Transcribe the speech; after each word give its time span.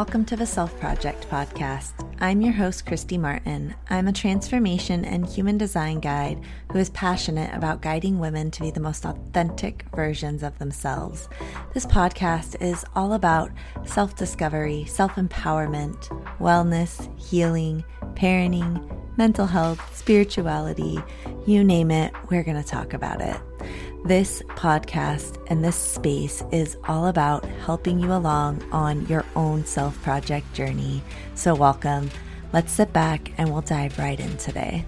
welcome 0.00 0.24
to 0.24 0.34
the 0.34 0.46
Self 0.46 0.80
Project 0.80 1.28
podcast. 1.28 1.92
I'm 2.20 2.40
your 2.40 2.54
host, 2.54 2.86
Kristy 2.86 3.20
Martin. 3.20 3.74
I'm 3.90 4.08
a 4.08 4.14
transformation 4.14 5.04
and 5.04 5.26
human 5.26 5.58
design 5.58 6.00
guide 6.00 6.42
who 6.72 6.78
is 6.78 6.88
passionate 6.88 7.54
about 7.54 7.82
guiding 7.82 8.18
women 8.18 8.50
to 8.52 8.62
be 8.62 8.70
the 8.70 8.80
most 8.80 9.04
authentic 9.04 9.84
versions 9.94 10.42
of 10.42 10.58
themselves. 10.58 11.28
This 11.74 11.84
podcast 11.84 12.62
is 12.62 12.82
all 12.96 13.12
about 13.12 13.50
self 13.84 14.16
discovery, 14.16 14.86
self 14.86 15.16
empowerment, 15.16 16.08
wellness, 16.38 17.06
healing, 17.20 17.84
parenting, 18.14 18.82
mental 19.18 19.44
health, 19.44 19.94
spirituality 19.94 20.98
you 21.46 21.64
name 21.64 21.90
it, 21.90 22.12
we're 22.30 22.44
going 22.44 22.62
to 22.62 22.68
talk 22.68 22.92
about 22.92 23.20
it. 23.20 23.36
This 24.04 24.42
podcast 24.48 25.36
and 25.48 25.62
this 25.62 25.76
space 25.76 26.42
is 26.50 26.78
all 26.88 27.08
about 27.08 27.44
helping 27.44 28.00
you 28.00 28.12
along 28.12 28.62
on 28.72 29.06
your 29.06 29.26
own 29.36 29.66
self 29.66 30.00
project 30.02 30.52
journey. 30.54 31.02
So, 31.34 31.54
welcome. 31.54 32.10
Let's 32.52 32.72
sit 32.72 32.94
back 32.94 33.30
and 33.36 33.52
we'll 33.52 33.60
dive 33.60 33.98
right 33.98 34.18
in 34.18 34.36
today. 34.38 34.86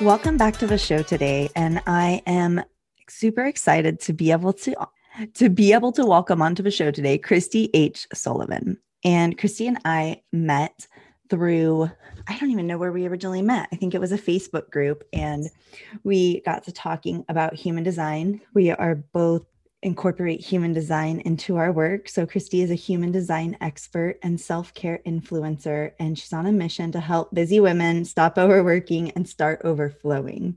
Welcome 0.00 0.38
back 0.38 0.56
to 0.56 0.66
the 0.66 0.78
show 0.78 1.02
today, 1.02 1.50
and 1.54 1.82
I 1.86 2.22
am 2.26 2.62
super 3.18 3.44
excited 3.44 3.98
to 3.98 4.12
be 4.12 4.30
able 4.30 4.52
to 4.52 4.76
to 5.34 5.48
be 5.48 5.72
able 5.72 5.90
to 5.90 6.06
welcome 6.06 6.40
onto 6.40 6.62
the 6.62 6.70
show 6.70 6.92
today 6.92 7.18
Kristi 7.18 7.68
H. 7.74 8.06
Sullivan. 8.14 8.78
And 9.04 9.36
Kristi 9.36 9.66
and 9.66 9.80
I 9.84 10.22
met 10.32 10.86
through 11.28 11.90
I 12.28 12.38
don't 12.38 12.50
even 12.50 12.66
know 12.66 12.78
where 12.78 12.92
we 12.92 13.06
originally 13.06 13.42
met. 13.42 13.68
I 13.72 13.76
think 13.76 13.94
it 13.94 14.00
was 14.00 14.12
a 14.12 14.18
Facebook 14.18 14.70
group 14.70 15.02
and 15.12 15.46
we 16.04 16.40
got 16.42 16.62
to 16.64 16.72
talking 16.72 17.24
about 17.28 17.54
human 17.54 17.82
design. 17.82 18.40
We 18.54 18.70
are 18.70 18.94
both 18.94 19.44
incorporate 19.82 20.40
human 20.40 20.72
design 20.72 21.20
into 21.20 21.56
our 21.56 21.72
work. 21.72 22.08
So 22.08 22.26
Kristi 22.26 22.62
is 22.62 22.70
a 22.70 22.76
human 22.76 23.12
design 23.12 23.56
expert 23.60 24.18
and 24.22 24.40
self-care 24.40 25.00
influencer 25.06 25.92
and 25.98 26.16
she's 26.16 26.32
on 26.32 26.46
a 26.46 26.52
mission 26.52 26.92
to 26.92 27.00
help 27.00 27.34
busy 27.34 27.58
women 27.58 28.04
stop 28.04 28.38
overworking 28.38 29.10
and 29.12 29.28
start 29.28 29.60
overflowing. 29.64 30.56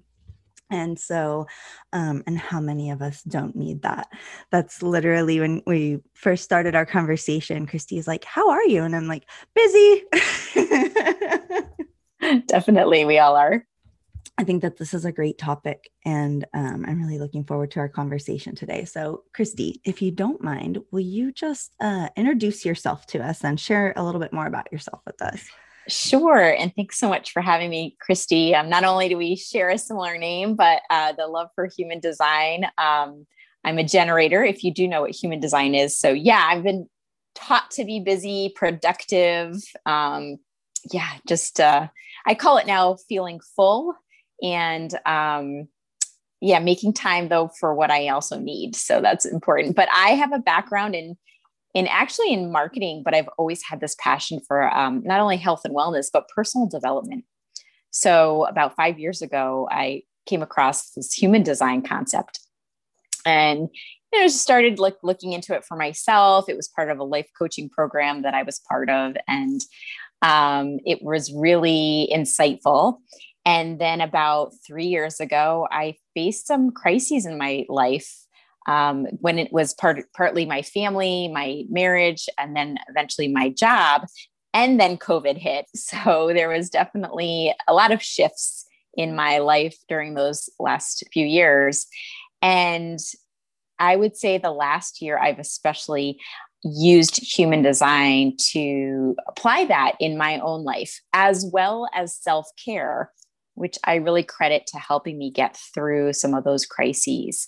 And 0.71 0.97
so, 0.97 1.47
um, 1.93 2.23
and 2.25 2.37
how 2.37 2.61
many 2.61 2.89
of 2.89 3.01
us 3.01 3.21
don't 3.23 3.55
need 3.55 3.81
that? 3.83 4.07
That's 4.51 4.81
literally 4.81 5.39
when 5.41 5.61
we 5.67 5.99
first 6.13 6.43
started 6.43 6.75
our 6.75 6.85
conversation. 6.85 7.67
Kristi 7.67 7.99
is 7.99 8.07
like, 8.07 8.23
How 8.23 8.49
are 8.49 8.63
you? 8.63 8.83
And 8.83 8.95
I'm 8.95 9.07
like, 9.07 9.25
Busy. 9.53 10.03
Definitely, 12.47 13.05
we 13.05 13.19
all 13.19 13.35
are. 13.35 13.65
I 14.37 14.43
think 14.43 14.61
that 14.61 14.77
this 14.77 14.93
is 14.93 15.05
a 15.05 15.11
great 15.11 15.37
topic, 15.37 15.91
and 16.05 16.45
um, 16.53 16.85
I'm 16.87 16.99
really 16.99 17.19
looking 17.19 17.43
forward 17.43 17.69
to 17.71 17.79
our 17.79 17.89
conversation 17.89 18.55
today. 18.55 18.85
So, 18.85 19.23
Kristi, 19.37 19.75
if 19.83 20.01
you 20.01 20.09
don't 20.09 20.41
mind, 20.41 20.79
will 20.91 21.01
you 21.01 21.31
just 21.31 21.75
uh, 21.79 22.07
introduce 22.15 22.65
yourself 22.65 23.05
to 23.07 23.19
us 23.19 23.43
and 23.43 23.59
share 23.59 23.93
a 23.95 24.03
little 24.03 24.21
bit 24.21 24.33
more 24.33 24.47
about 24.47 24.71
yourself 24.71 25.01
with 25.05 25.21
us? 25.21 25.47
Sure. 25.87 26.53
And 26.53 26.73
thanks 26.75 26.99
so 26.99 27.09
much 27.09 27.31
for 27.31 27.41
having 27.41 27.69
me, 27.69 27.97
Kristy. 28.07 28.53
Um, 28.53 28.69
not 28.69 28.83
only 28.83 29.09
do 29.09 29.17
we 29.17 29.35
share 29.35 29.69
a 29.69 29.77
similar 29.77 30.17
name, 30.17 30.55
but 30.55 30.81
uh, 30.89 31.13
the 31.13 31.27
love 31.27 31.49
for 31.55 31.65
human 31.65 31.99
design. 31.99 32.65
Um, 32.77 33.25
I'm 33.63 33.77
a 33.77 33.83
generator, 33.83 34.43
if 34.43 34.63
you 34.63 34.73
do 34.73 34.87
know 34.87 35.01
what 35.01 35.11
human 35.11 35.39
design 35.39 35.75
is. 35.75 35.97
So, 35.97 36.11
yeah, 36.11 36.47
I've 36.47 36.63
been 36.63 36.87
taught 37.35 37.71
to 37.71 37.85
be 37.85 37.99
busy, 37.99 38.53
productive. 38.55 39.55
Um, 39.85 40.37
yeah, 40.91 41.09
just 41.27 41.59
uh, 41.59 41.87
I 42.25 42.35
call 42.35 42.57
it 42.57 42.67
now 42.67 42.97
feeling 43.07 43.39
full 43.55 43.93
and 44.41 44.93
um, 45.05 45.67
yeah, 46.41 46.59
making 46.59 46.93
time 46.93 47.29
though 47.29 47.49
for 47.59 47.73
what 47.73 47.91
I 47.91 48.09
also 48.09 48.39
need. 48.39 48.75
So 48.75 49.01
that's 49.01 49.25
important. 49.25 49.75
But 49.75 49.89
I 49.93 50.09
have 50.11 50.33
a 50.33 50.39
background 50.39 50.95
in 50.95 51.17
in 51.73 51.87
actually 51.87 52.33
in 52.33 52.51
marketing, 52.51 53.01
but 53.03 53.13
I've 53.13 53.29
always 53.37 53.63
had 53.63 53.79
this 53.79 53.95
passion 53.99 54.39
for 54.47 54.73
um, 54.75 55.01
not 55.05 55.19
only 55.19 55.37
health 55.37 55.61
and 55.63 55.75
wellness, 55.75 56.07
but 56.11 56.27
personal 56.29 56.67
development. 56.67 57.25
So 57.91 58.45
about 58.45 58.75
five 58.75 58.99
years 58.99 59.21
ago, 59.21 59.67
I 59.71 60.03
came 60.25 60.41
across 60.41 60.91
this 60.91 61.13
human 61.13 61.43
design 61.43 61.81
concept 61.81 62.39
and 63.25 63.69
you 64.11 64.19
know, 64.19 64.25
just 64.25 64.41
started 64.41 64.79
like 64.79 64.97
looking 65.03 65.33
into 65.33 65.55
it 65.55 65.63
for 65.63 65.77
myself. 65.77 66.49
It 66.49 66.57
was 66.57 66.67
part 66.67 66.89
of 66.89 66.99
a 66.99 67.03
life 67.03 67.29
coaching 67.37 67.69
program 67.69 68.23
that 68.23 68.33
I 68.33 68.43
was 68.43 68.61
part 68.67 68.89
of, 68.89 69.15
and 69.27 69.61
um, 70.21 70.79
it 70.85 71.01
was 71.01 71.33
really 71.33 72.09
insightful. 72.13 72.97
And 73.45 73.79
then 73.79 74.01
about 74.01 74.51
three 74.67 74.85
years 74.85 75.19
ago, 75.19 75.67
I 75.71 75.95
faced 76.13 76.45
some 76.45 76.71
crises 76.71 77.25
in 77.25 77.37
my 77.37 77.65
life 77.69 78.13
um, 78.67 79.05
when 79.19 79.39
it 79.39 79.51
was 79.51 79.73
part, 79.73 80.05
partly 80.15 80.45
my 80.45 80.61
family, 80.61 81.27
my 81.27 81.63
marriage, 81.69 82.27
and 82.37 82.55
then 82.55 82.77
eventually 82.89 83.27
my 83.27 83.49
job. 83.49 84.05
And 84.53 84.79
then 84.79 84.97
COVID 84.97 85.37
hit. 85.37 85.65
So 85.75 86.31
there 86.33 86.49
was 86.49 86.69
definitely 86.69 87.53
a 87.67 87.73
lot 87.73 87.91
of 87.91 88.01
shifts 88.01 88.65
in 88.95 89.15
my 89.15 89.39
life 89.39 89.77
during 89.87 90.13
those 90.13 90.49
last 90.59 91.03
few 91.13 91.25
years. 91.25 91.87
And 92.41 92.99
I 93.79 93.95
would 93.95 94.15
say 94.15 94.37
the 94.37 94.51
last 94.51 95.01
year, 95.01 95.17
I've 95.17 95.39
especially 95.39 96.19
used 96.63 97.17
human 97.17 97.61
design 97.61 98.35
to 98.51 99.15
apply 99.27 99.65
that 99.65 99.93
in 99.99 100.17
my 100.17 100.39
own 100.39 100.63
life, 100.63 101.01
as 101.13 101.49
well 101.51 101.89
as 101.93 102.15
self 102.15 102.47
care, 102.63 103.11
which 103.55 103.77
I 103.83 103.95
really 103.95 104.23
credit 104.23 104.67
to 104.67 104.77
helping 104.77 105.17
me 105.17 105.31
get 105.31 105.57
through 105.73 106.13
some 106.13 106.33
of 106.33 106.43
those 106.43 106.65
crises 106.65 107.47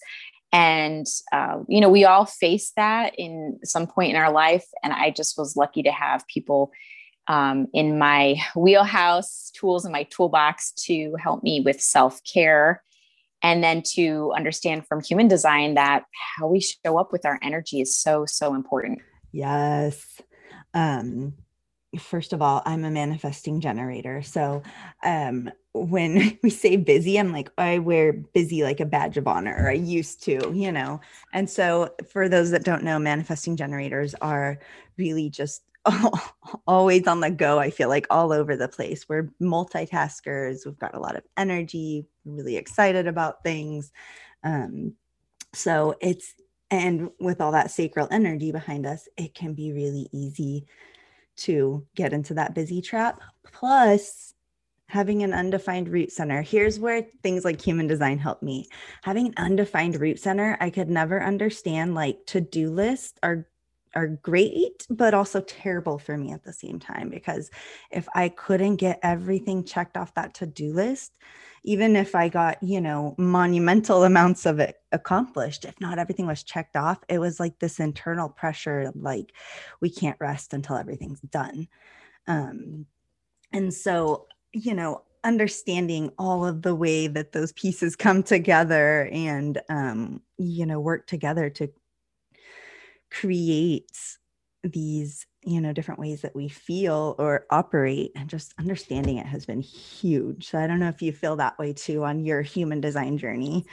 and 0.53 1.07
uh, 1.33 1.57
you 1.67 1.81
know 1.81 1.89
we 1.89 2.05
all 2.05 2.25
face 2.25 2.71
that 2.77 3.15
in 3.17 3.59
some 3.63 3.87
point 3.87 4.11
in 4.11 4.15
our 4.15 4.31
life. 4.31 4.65
And 4.83 4.93
i 4.93 5.09
just 5.09 5.37
was 5.37 5.57
lucky 5.57 5.83
to 5.83 5.91
have 5.91 6.25
people 6.27 6.71
um, 7.27 7.67
in 7.73 7.97
my 7.97 8.35
wheelhouse 8.55 9.51
tools 9.55 9.85
in 9.85 9.91
my 9.91 10.03
toolbox 10.03 10.71
to 10.85 11.15
help 11.21 11.41
me 11.41 11.61
with 11.61 11.81
self-care 11.81 12.83
and 13.41 13.63
then 13.63 13.81
to 13.81 14.31
understand 14.35 14.85
from 14.87 15.01
human 15.01 15.27
design 15.27 15.73
that 15.73 16.03
how 16.37 16.47
we 16.47 16.61
show 16.61 16.97
up 16.97 17.11
with 17.11 17.25
our 17.25 17.39
energy 17.41 17.81
is 17.81 17.97
so 17.97 18.25
so 18.25 18.53
important. 18.53 18.99
Yes. 19.31 20.21
Um 20.73 21.33
first 21.99 22.33
of 22.33 22.41
all, 22.41 22.61
I'm 22.65 22.83
a 22.85 22.91
manifesting 22.91 23.61
generator. 23.61 24.21
So 24.21 24.63
um, 25.03 25.51
when 25.73 26.37
we 26.43 26.49
say 26.49 26.77
busy, 26.77 27.17
I'm 27.17 27.31
like, 27.31 27.51
I 27.57 27.79
wear 27.79 28.13
busy 28.13 28.63
like 28.63 28.79
a 28.79 28.85
badge 28.85 29.17
of 29.17 29.27
honor, 29.27 29.55
or 29.57 29.69
I 29.69 29.73
used 29.73 30.23
to, 30.23 30.51
you 30.53 30.71
know. 30.71 31.01
And 31.33 31.49
so 31.49 31.93
for 32.09 32.29
those 32.29 32.51
that 32.51 32.63
don't 32.63 32.83
know, 32.83 32.99
manifesting 32.99 33.57
generators 33.57 34.15
are 34.15 34.59
really 34.97 35.29
just 35.29 35.63
always 36.67 37.07
on 37.07 37.19
the 37.19 37.31
go. 37.31 37.59
I 37.59 37.69
feel 37.69 37.89
like 37.89 38.07
all 38.09 38.31
over 38.31 38.55
the 38.55 38.67
place. 38.67 39.07
We're 39.09 39.29
multitaskers. 39.41 40.65
We've 40.65 40.79
got 40.79 40.95
a 40.95 40.99
lot 40.99 41.15
of 41.15 41.23
energy, 41.37 42.05
really 42.25 42.55
excited 42.55 43.07
about 43.07 43.43
things. 43.43 43.91
Um, 44.43 44.93
so 45.53 45.95
it's, 46.01 46.33
and 46.71 47.09
with 47.19 47.41
all 47.41 47.51
that 47.51 47.71
sacral 47.71 48.07
energy 48.09 48.51
behind 48.51 48.85
us, 48.85 49.07
it 49.17 49.35
can 49.35 49.53
be 49.53 49.73
really 49.73 50.07
easy 50.11 50.65
to 51.35 51.85
get 51.95 52.13
into 52.13 52.35
that 52.35 52.55
busy 52.55 52.81
trap. 52.81 53.19
Plus, 53.51 54.32
having 54.93 55.23
an 55.23 55.33
undefined 55.33 55.89
root 55.89 56.11
center. 56.11 56.43
Here's 56.43 56.79
where 56.79 57.01
things 57.23 57.43
like 57.43 57.59
human 57.59 57.87
design 57.87 58.19
help 58.19 58.43
me. 58.43 58.67
Having 59.01 59.29
an 59.29 59.33
undefined 59.37 59.99
root 59.99 60.19
center, 60.19 60.55
I 60.61 60.69
could 60.69 60.87
never 60.87 61.21
understand 61.21 61.95
like 61.95 62.25
to-do 62.27 62.69
lists 62.69 63.17
are 63.23 63.47
are 63.95 64.07
great 64.07 64.87
but 64.89 65.13
also 65.13 65.39
terrible 65.41 65.99
for 65.99 66.17
me 66.17 66.31
at 66.31 66.43
the 66.43 66.51
same 66.51 66.79
time 66.79 67.09
because 67.09 67.51
if 67.91 68.07
I 68.15 68.29
couldn't 68.29 68.77
get 68.77 68.99
everything 69.03 69.63
checked 69.63 69.97
off 69.97 70.15
that 70.15 70.33
to-do 70.33 70.73
list, 70.73 71.13
even 71.63 71.95
if 71.95 72.15
I 72.15 72.27
got, 72.27 72.61
you 72.63 72.81
know, 72.81 73.13
monumental 73.19 74.03
amounts 74.03 74.47
of 74.47 74.59
it 74.59 74.77
accomplished, 74.91 75.63
if 75.63 75.79
not 75.79 75.99
everything 75.99 76.25
was 76.25 76.41
checked 76.41 76.75
off, 76.75 77.03
it 77.07 77.19
was 77.19 77.39
like 77.39 77.59
this 77.59 77.79
internal 77.79 78.29
pressure 78.29 78.91
like 78.95 79.31
we 79.79 79.91
can't 79.91 80.17
rest 80.19 80.53
until 80.53 80.75
everything's 80.75 81.21
done. 81.21 81.67
Um, 82.27 82.87
and 83.51 83.71
so, 83.73 84.27
you 84.53 84.73
know, 84.73 85.01
understanding 85.23 86.11
all 86.17 86.45
of 86.45 86.61
the 86.61 86.75
way 86.75 87.07
that 87.07 87.31
those 87.31 87.51
pieces 87.53 87.95
come 87.95 88.23
together 88.23 89.09
and, 89.11 89.61
um, 89.69 90.21
you 90.37 90.65
know, 90.65 90.79
work 90.79 91.07
together 91.07 91.49
to 91.49 91.69
create 93.09 94.17
these 94.63 95.25
you 95.45 95.59
know 95.59 95.73
different 95.73 95.99
ways 95.99 96.21
that 96.21 96.33
we 96.33 96.47
feel 96.47 97.15
or 97.19 97.45
operate 97.49 98.13
and 98.15 98.29
just 98.29 98.53
understanding 98.57 99.17
it 99.17 99.25
has 99.25 99.45
been 99.45 99.59
huge 99.59 100.47
so 100.47 100.57
i 100.57 100.65
don't 100.65 100.79
know 100.79 100.87
if 100.87 101.01
you 101.01 101.11
feel 101.11 101.35
that 101.35 101.59
way 101.59 101.73
too 101.73 102.05
on 102.05 102.23
your 102.23 102.41
human 102.41 102.79
design 102.79 103.17
journey 103.17 103.65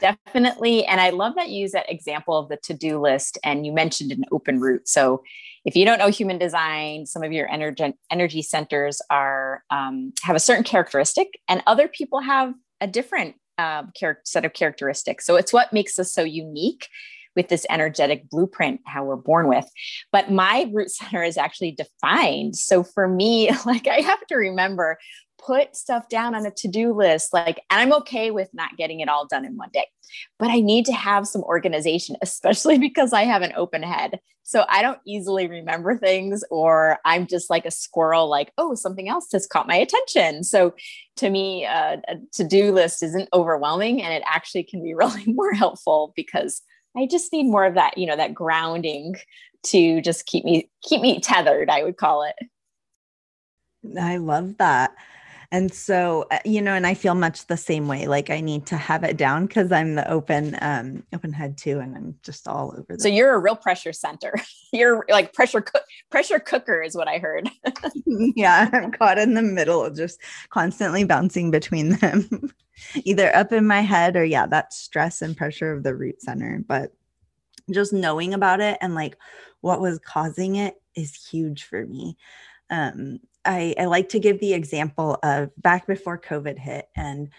Definitely. 0.00 0.84
And 0.84 1.00
I 1.00 1.10
love 1.10 1.34
that 1.34 1.48
you 1.48 1.62
use 1.62 1.72
that 1.72 1.90
example 1.90 2.36
of 2.36 2.48
the 2.48 2.56
to 2.58 2.74
do 2.74 3.00
list. 3.00 3.38
And 3.42 3.66
you 3.66 3.72
mentioned 3.72 4.12
an 4.12 4.24
open 4.30 4.60
root. 4.60 4.88
So 4.88 5.22
if 5.68 5.76
you 5.76 5.84
don't 5.84 5.98
know 5.98 6.08
human 6.08 6.38
design, 6.38 7.04
some 7.04 7.22
of 7.22 7.30
your 7.30 7.46
energy, 7.46 7.92
energy 8.10 8.40
centers 8.40 9.02
are 9.10 9.62
um, 9.68 10.14
have 10.22 10.34
a 10.34 10.40
certain 10.40 10.64
characteristic, 10.64 11.28
and 11.46 11.62
other 11.66 11.88
people 11.88 12.20
have 12.20 12.54
a 12.80 12.86
different 12.86 13.34
uh, 13.58 13.82
set 14.24 14.46
of 14.46 14.54
characteristics. 14.54 15.26
So 15.26 15.36
it's 15.36 15.52
what 15.52 15.70
makes 15.74 15.98
us 15.98 16.10
so 16.10 16.22
unique 16.22 16.88
with 17.36 17.48
this 17.48 17.66
energetic 17.68 18.30
blueprint 18.30 18.80
how 18.84 19.04
we're 19.04 19.14
born 19.14 19.46
with 19.46 19.66
but 20.10 20.32
my 20.32 20.68
root 20.72 20.90
center 20.90 21.22
is 21.22 21.36
actually 21.36 21.70
defined 21.70 22.56
so 22.56 22.82
for 22.82 23.06
me 23.06 23.48
like 23.66 23.86
i 23.86 24.00
have 24.00 24.26
to 24.26 24.34
remember 24.34 24.98
put 25.44 25.76
stuff 25.76 26.08
down 26.08 26.34
on 26.34 26.44
a 26.44 26.50
to-do 26.50 26.92
list 26.92 27.32
like 27.32 27.60
and 27.70 27.80
i'm 27.80 27.92
okay 27.92 28.30
with 28.30 28.48
not 28.52 28.76
getting 28.76 29.00
it 29.00 29.08
all 29.08 29.26
done 29.26 29.44
in 29.44 29.56
one 29.56 29.70
day 29.72 29.86
but 30.38 30.50
i 30.50 30.60
need 30.60 30.84
to 30.84 30.92
have 30.92 31.26
some 31.26 31.42
organization 31.44 32.16
especially 32.22 32.78
because 32.78 33.12
i 33.12 33.22
have 33.22 33.42
an 33.42 33.52
open 33.56 33.82
head. 33.82 34.20
So 34.42 34.64
i 34.68 34.80
don't 34.80 34.98
easily 35.06 35.46
remember 35.46 35.96
things 35.96 36.42
or 36.50 36.98
i'm 37.04 37.26
just 37.26 37.50
like 37.50 37.66
a 37.66 37.70
squirrel 37.70 38.28
like 38.28 38.52
oh 38.58 38.74
something 38.74 39.08
else 39.08 39.28
has 39.32 39.46
caught 39.46 39.68
my 39.68 39.76
attention. 39.76 40.42
So 40.42 40.74
to 41.16 41.30
me 41.30 41.66
uh, 41.66 41.98
a 42.08 42.16
to-do 42.32 42.72
list 42.72 43.02
isn't 43.02 43.28
overwhelming 43.32 44.02
and 44.02 44.12
it 44.14 44.22
actually 44.26 44.64
can 44.64 44.82
be 44.82 44.94
really 45.02 45.24
more 45.26 45.52
helpful 45.52 46.12
because 46.16 46.62
i 46.96 47.06
just 47.06 47.32
need 47.32 47.44
more 47.44 47.66
of 47.66 47.74
that 47.74 47.98
you 47.98 48.06
know 48.06 48.16
that 48.16 48.34
grounding 48.34 49.16
to 49.64 50.00
just 50.00 50.26
keep 50.26 50.44
me 50.44 50.70
keep 50.82 51.02
me 51.02 51.20
tethered 51.20 51.68
i 51.68 51.82
would 51.82 51.96
call 51.96 52.22
it. 52.22 52.36
I 54.00 54.16
love 54.16 54.56
that. 54.58 54.94
And 55.50 55.72
so, 55.72 56.26
uh, 56.30 56.40
you 56.44 56.60
know, 56.60 56.74
and 56.74 56.86
I 56.86 56.92
feel 56.92 57.14
much 57.14 57.46
the 57.46 57.56
same 57.56 57.88
way. 57.88 58.06
Like 58.06 58.28
I 58.28 58.40
need 58.40 58.66
to 58.66 58.76
have 58.76 59.02
it 59.02 59.16
down 59.16 59.46
because 59.46 59.72
I'm 59.72 59.94
the 59.94 60.08
open, 60.10 60.58
um, 60.60 61.04
open 61.14 61.32
head 61.32 61.56
too, 61.56 61.78
and 61.78 61.96
I'm 61.96 62.16
just 62.22 62.46
all 62.46 62.74
over. 62.76 62.84
The- 62.88 63.00
so 63.00 63.08
you're 63.08 63.34
a 63.34 63.38
real 63.38 63.56
pressure 63.56 63.94
center. 63.94 64.34
you're 64.72 65.06
like 65.08 65.32
pressure 65.32 65.62
cook, 65.62 65.84
pressure 66.10 66.38
cooker 66.38 66.82
is 66.82 66.94
what 66.94 67.08
I 67.08 67.18
heard. 67.18 67.48
yeah, 68.06 68.68
I'm 68.72 68.92
caught 68.92 69.18
in 69.18 69.32
the 69.32 69.42
middle, 69.42 69.88
just 69.90 70.20
constantly 70.50 71.04
bouncing 71.04 71.50
between 71.50 71.90
them, 71.96 72.52
either 73.04 73.34
up 73.34 73.50
in 73.50 73.66
my 73.66 73.80
head 73.80 74.16
or 74.16 74.24
yeah, 74.24 74.46
that 74.46 74.74
stress 74.74 75.22
and 75.22 75.34
pressure 75.34 75.72
of 75.72 75.82
the 75.82 75.94
root 75.94 76.20
center. 76.20 76.62
But 76.66 76.92
just 77.72 77.92
knowing 77.92 78.34
about 78.34 78.60
it 78.60 78.76
and 78.82 78.94
like 78.94 79.16
what 79.60 79.80
was 79.80 79.98
causing 79.98 80.56
it 80.56 80.74
is 80.94 81.14
huge 81.14 81.64
for 81.64 81.86
me. 81.86 82.16
Um, 82.70 83.20
I, 83.48 83.74
I 83.78 83.86
like 83.86 84.10
to 84.10 84.20
give 84.20 84.40
the 84.40 84.52
example 84.52 85.18
of 85.22 85.50
back 85.56 85.86
before 85.86 86.18
COVID 86.18 86.58
hit, 86.58 86.88
and 86.94 87.30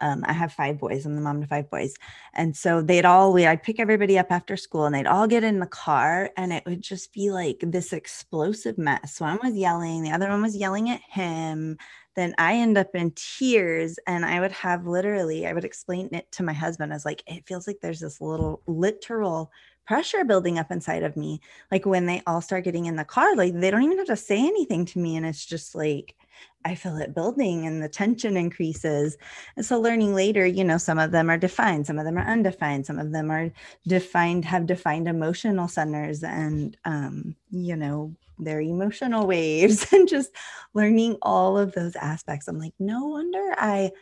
um, 0.00 0.24
I 0.26 0.32
have 0.32 0.52
five 0.52 0.78
boys. 0.78 1.04
I'm 1.04 1.16
the 1.16 1.20
mom 1.20 1.40
to 1.40 1.46
five 1.46 1.68
boys, 1.70 1.94
and 2.34 2.56
so 2.56 2.82
they'd 2.82 3.04
all 3.04 3.32
we 3.32 3.46
I'd 3.46 3.64
pick 3.64 3.80
everybody 3.80 4.16
up 4.16 4.30
after 4.30 4.56
school, 4.56 4.84
and 4.84 4.94
they'd 4.94 5.06
all 5.06 5.26
get 5.26 5.42
in 5.42 5.58
the 5.58 5.66
car, 5.66 6.30
and 6.36 6.52
it 6.52 6.64
would 6.66 6.82
just 6.82 7.12
be 7.12 7.30
like 7.30 7.58
this 7.60 7.92
explosive 7.92 8.78
mess. 8.78 9.20
One 9.20 9.40
was 9.42 9.54
yelling, 9.54 10.02
the 10.02 10.12
other 10.12 10.28
one 10.28 10.42
was 10.42 10.56
yelling 10.56 10.88
at 10.88 11.00
him. 11.00 11.78
Then 12.14 12.34
I 12.38 12.54
end 12.54 12.78
up 12.78 12.94
in 12.94 13.12
tears, 13.16 13.98
and 14.06 14.24
I 14.24 14.40
would 14.40 14.52
have 14.52 14.86
literally 14.86 15.46
I 15.48 15.52
would 15.52 15.64
explain 15.64 16.10
it 16.12 16.30
to 16.32 16.44
my 16.44 16.52
husband 16.52 16.92
as 16.92 17.04
like 17.04 17.24
it 17.26 17.46
feels 17.46 17.66
like 17.66 17.80
there's 17.82 18.00
this 18.00 18.20
little 18.20 18.62
literal 18.68 19.50
pressure 19.86 20.24
building 20.24 20.58
up 20.58 20.70
inside 20.70 21.02
of 21.02 21.16
me. 21.16 21.40
Like 21.70 21.86
when 21.86 22.06
they 22.06 22.22
all 22.26 22.40
start 22.40 22.64
getting 22.64 22.86
in 22.86 22.96
the 22.96 23.04
car, 23.04 23.34
like 23.36 23.54
they 23.54 23.70
don't 23.70 23.82
even 23.82 23.98
have 23.98 24.06
to 24.08 24.16
say 24.16 24.38
anything 24.38 24.84
to 24.86 24.98
me. 24.98 25.16
And 25.16 25.24
it's 25.24 25.46
just 25.46 25.74
like, 25.74 26.16
I 26.64 26.74
feel 26.74 26.96
it 26.96 27.14
building 27.14 27.66
and 27.66 27.82
the 27.82 27.88
tension 27.88 28.36
increases. 28.36 29.16
And 29.56 29.64
so 29.64 29.80
learning 29.80 30.14
later, 30.14 30.44
you 30.44 30.64
know, 30.64 30.78
some 30.78 30.98
of 30.98 31.12
them 31.12 31.30
are 31.30 31.38
defined, 31.38 31.86
some 31.86 31.98
of 31.98 32.04
them 32.04 32.18
are 32.18 32.26
undefined, 32.26 32.86
some 32.86 32.98
of 32.98 33.12
them 33.12 33.30
are 33.30 33.50
defined, 33.86 34.44
have 34.44 34.66
defined 34.66 35.06
emotional 35.06 35.68
centers 35.68 36.24
and, 36.24 36.76
um, 36.84 37.36
you 37.50 37.76
know, 37.76 38.14
their 38.38 38.60
emotional 38.60 39.26
waves 39.26 39.86
and 39.92 40.08
just 40.08 40.30
learning 40.74 41.16
all 41.22 41.56
of 41.56 41.72
those 41.72 41.96
aspects. 41.96 42.48
I'm 42.48 42.58
like, 42.58 42.74
no 42.78 43.06
wonder 43.06 43.54
I 43.56 43.92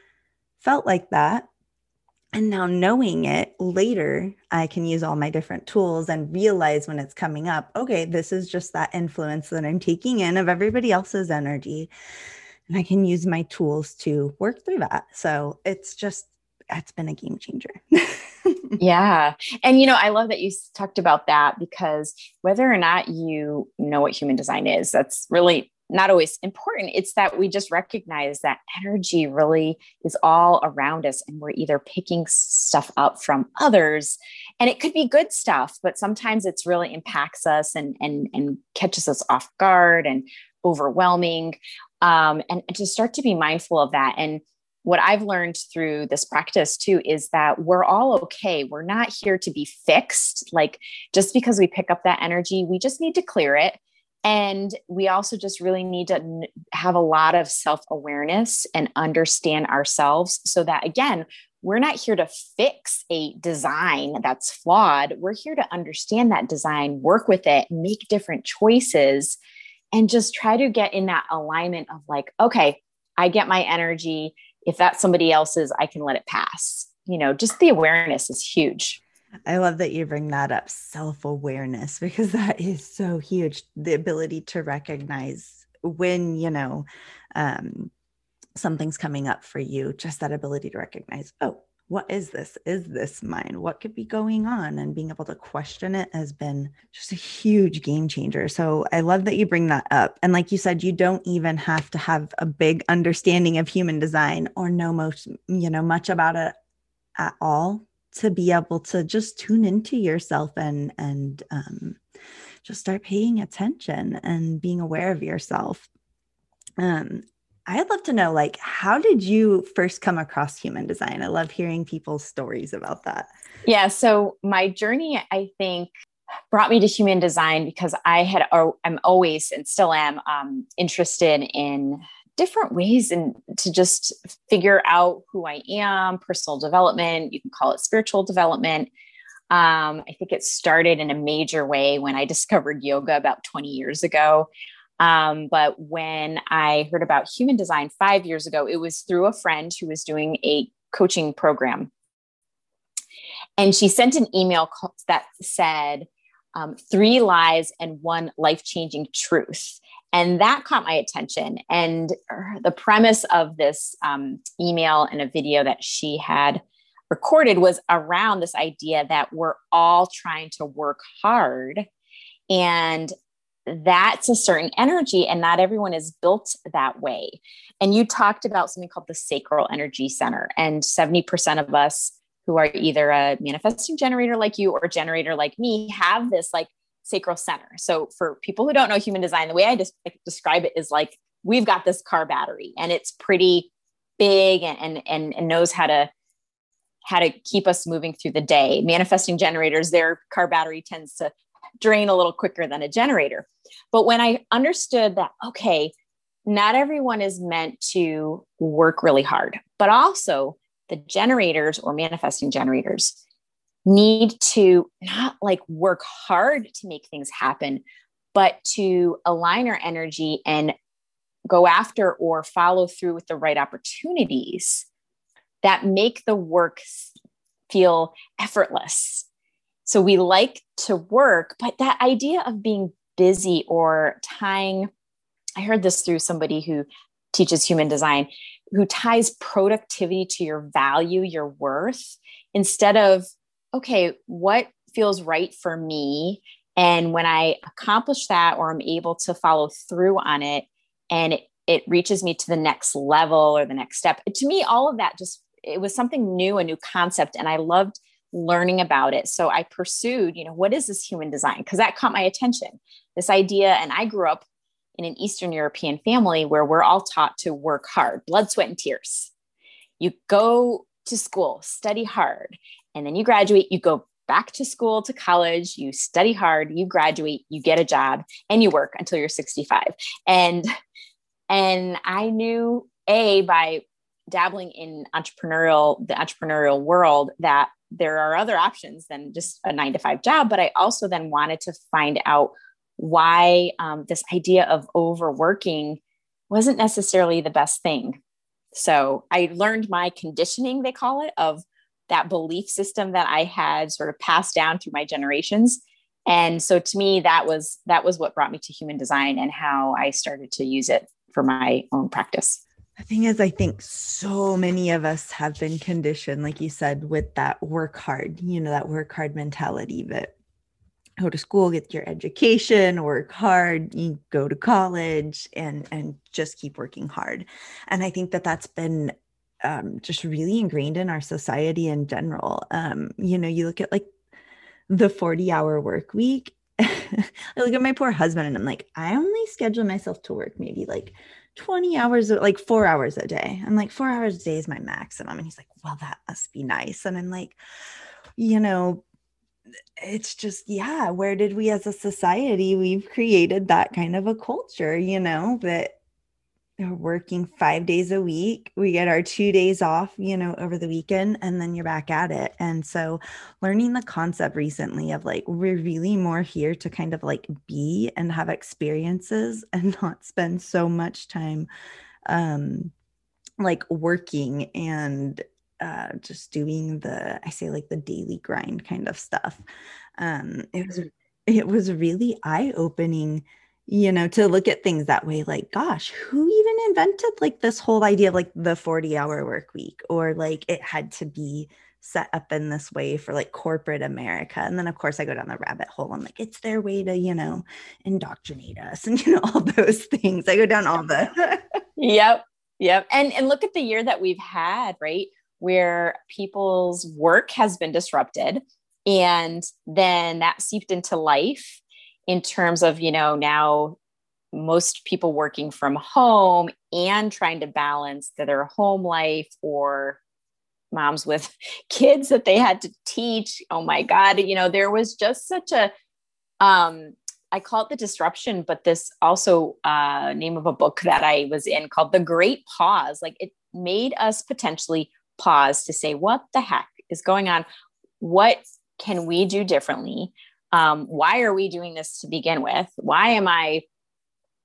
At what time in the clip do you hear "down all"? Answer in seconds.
400.66-401.04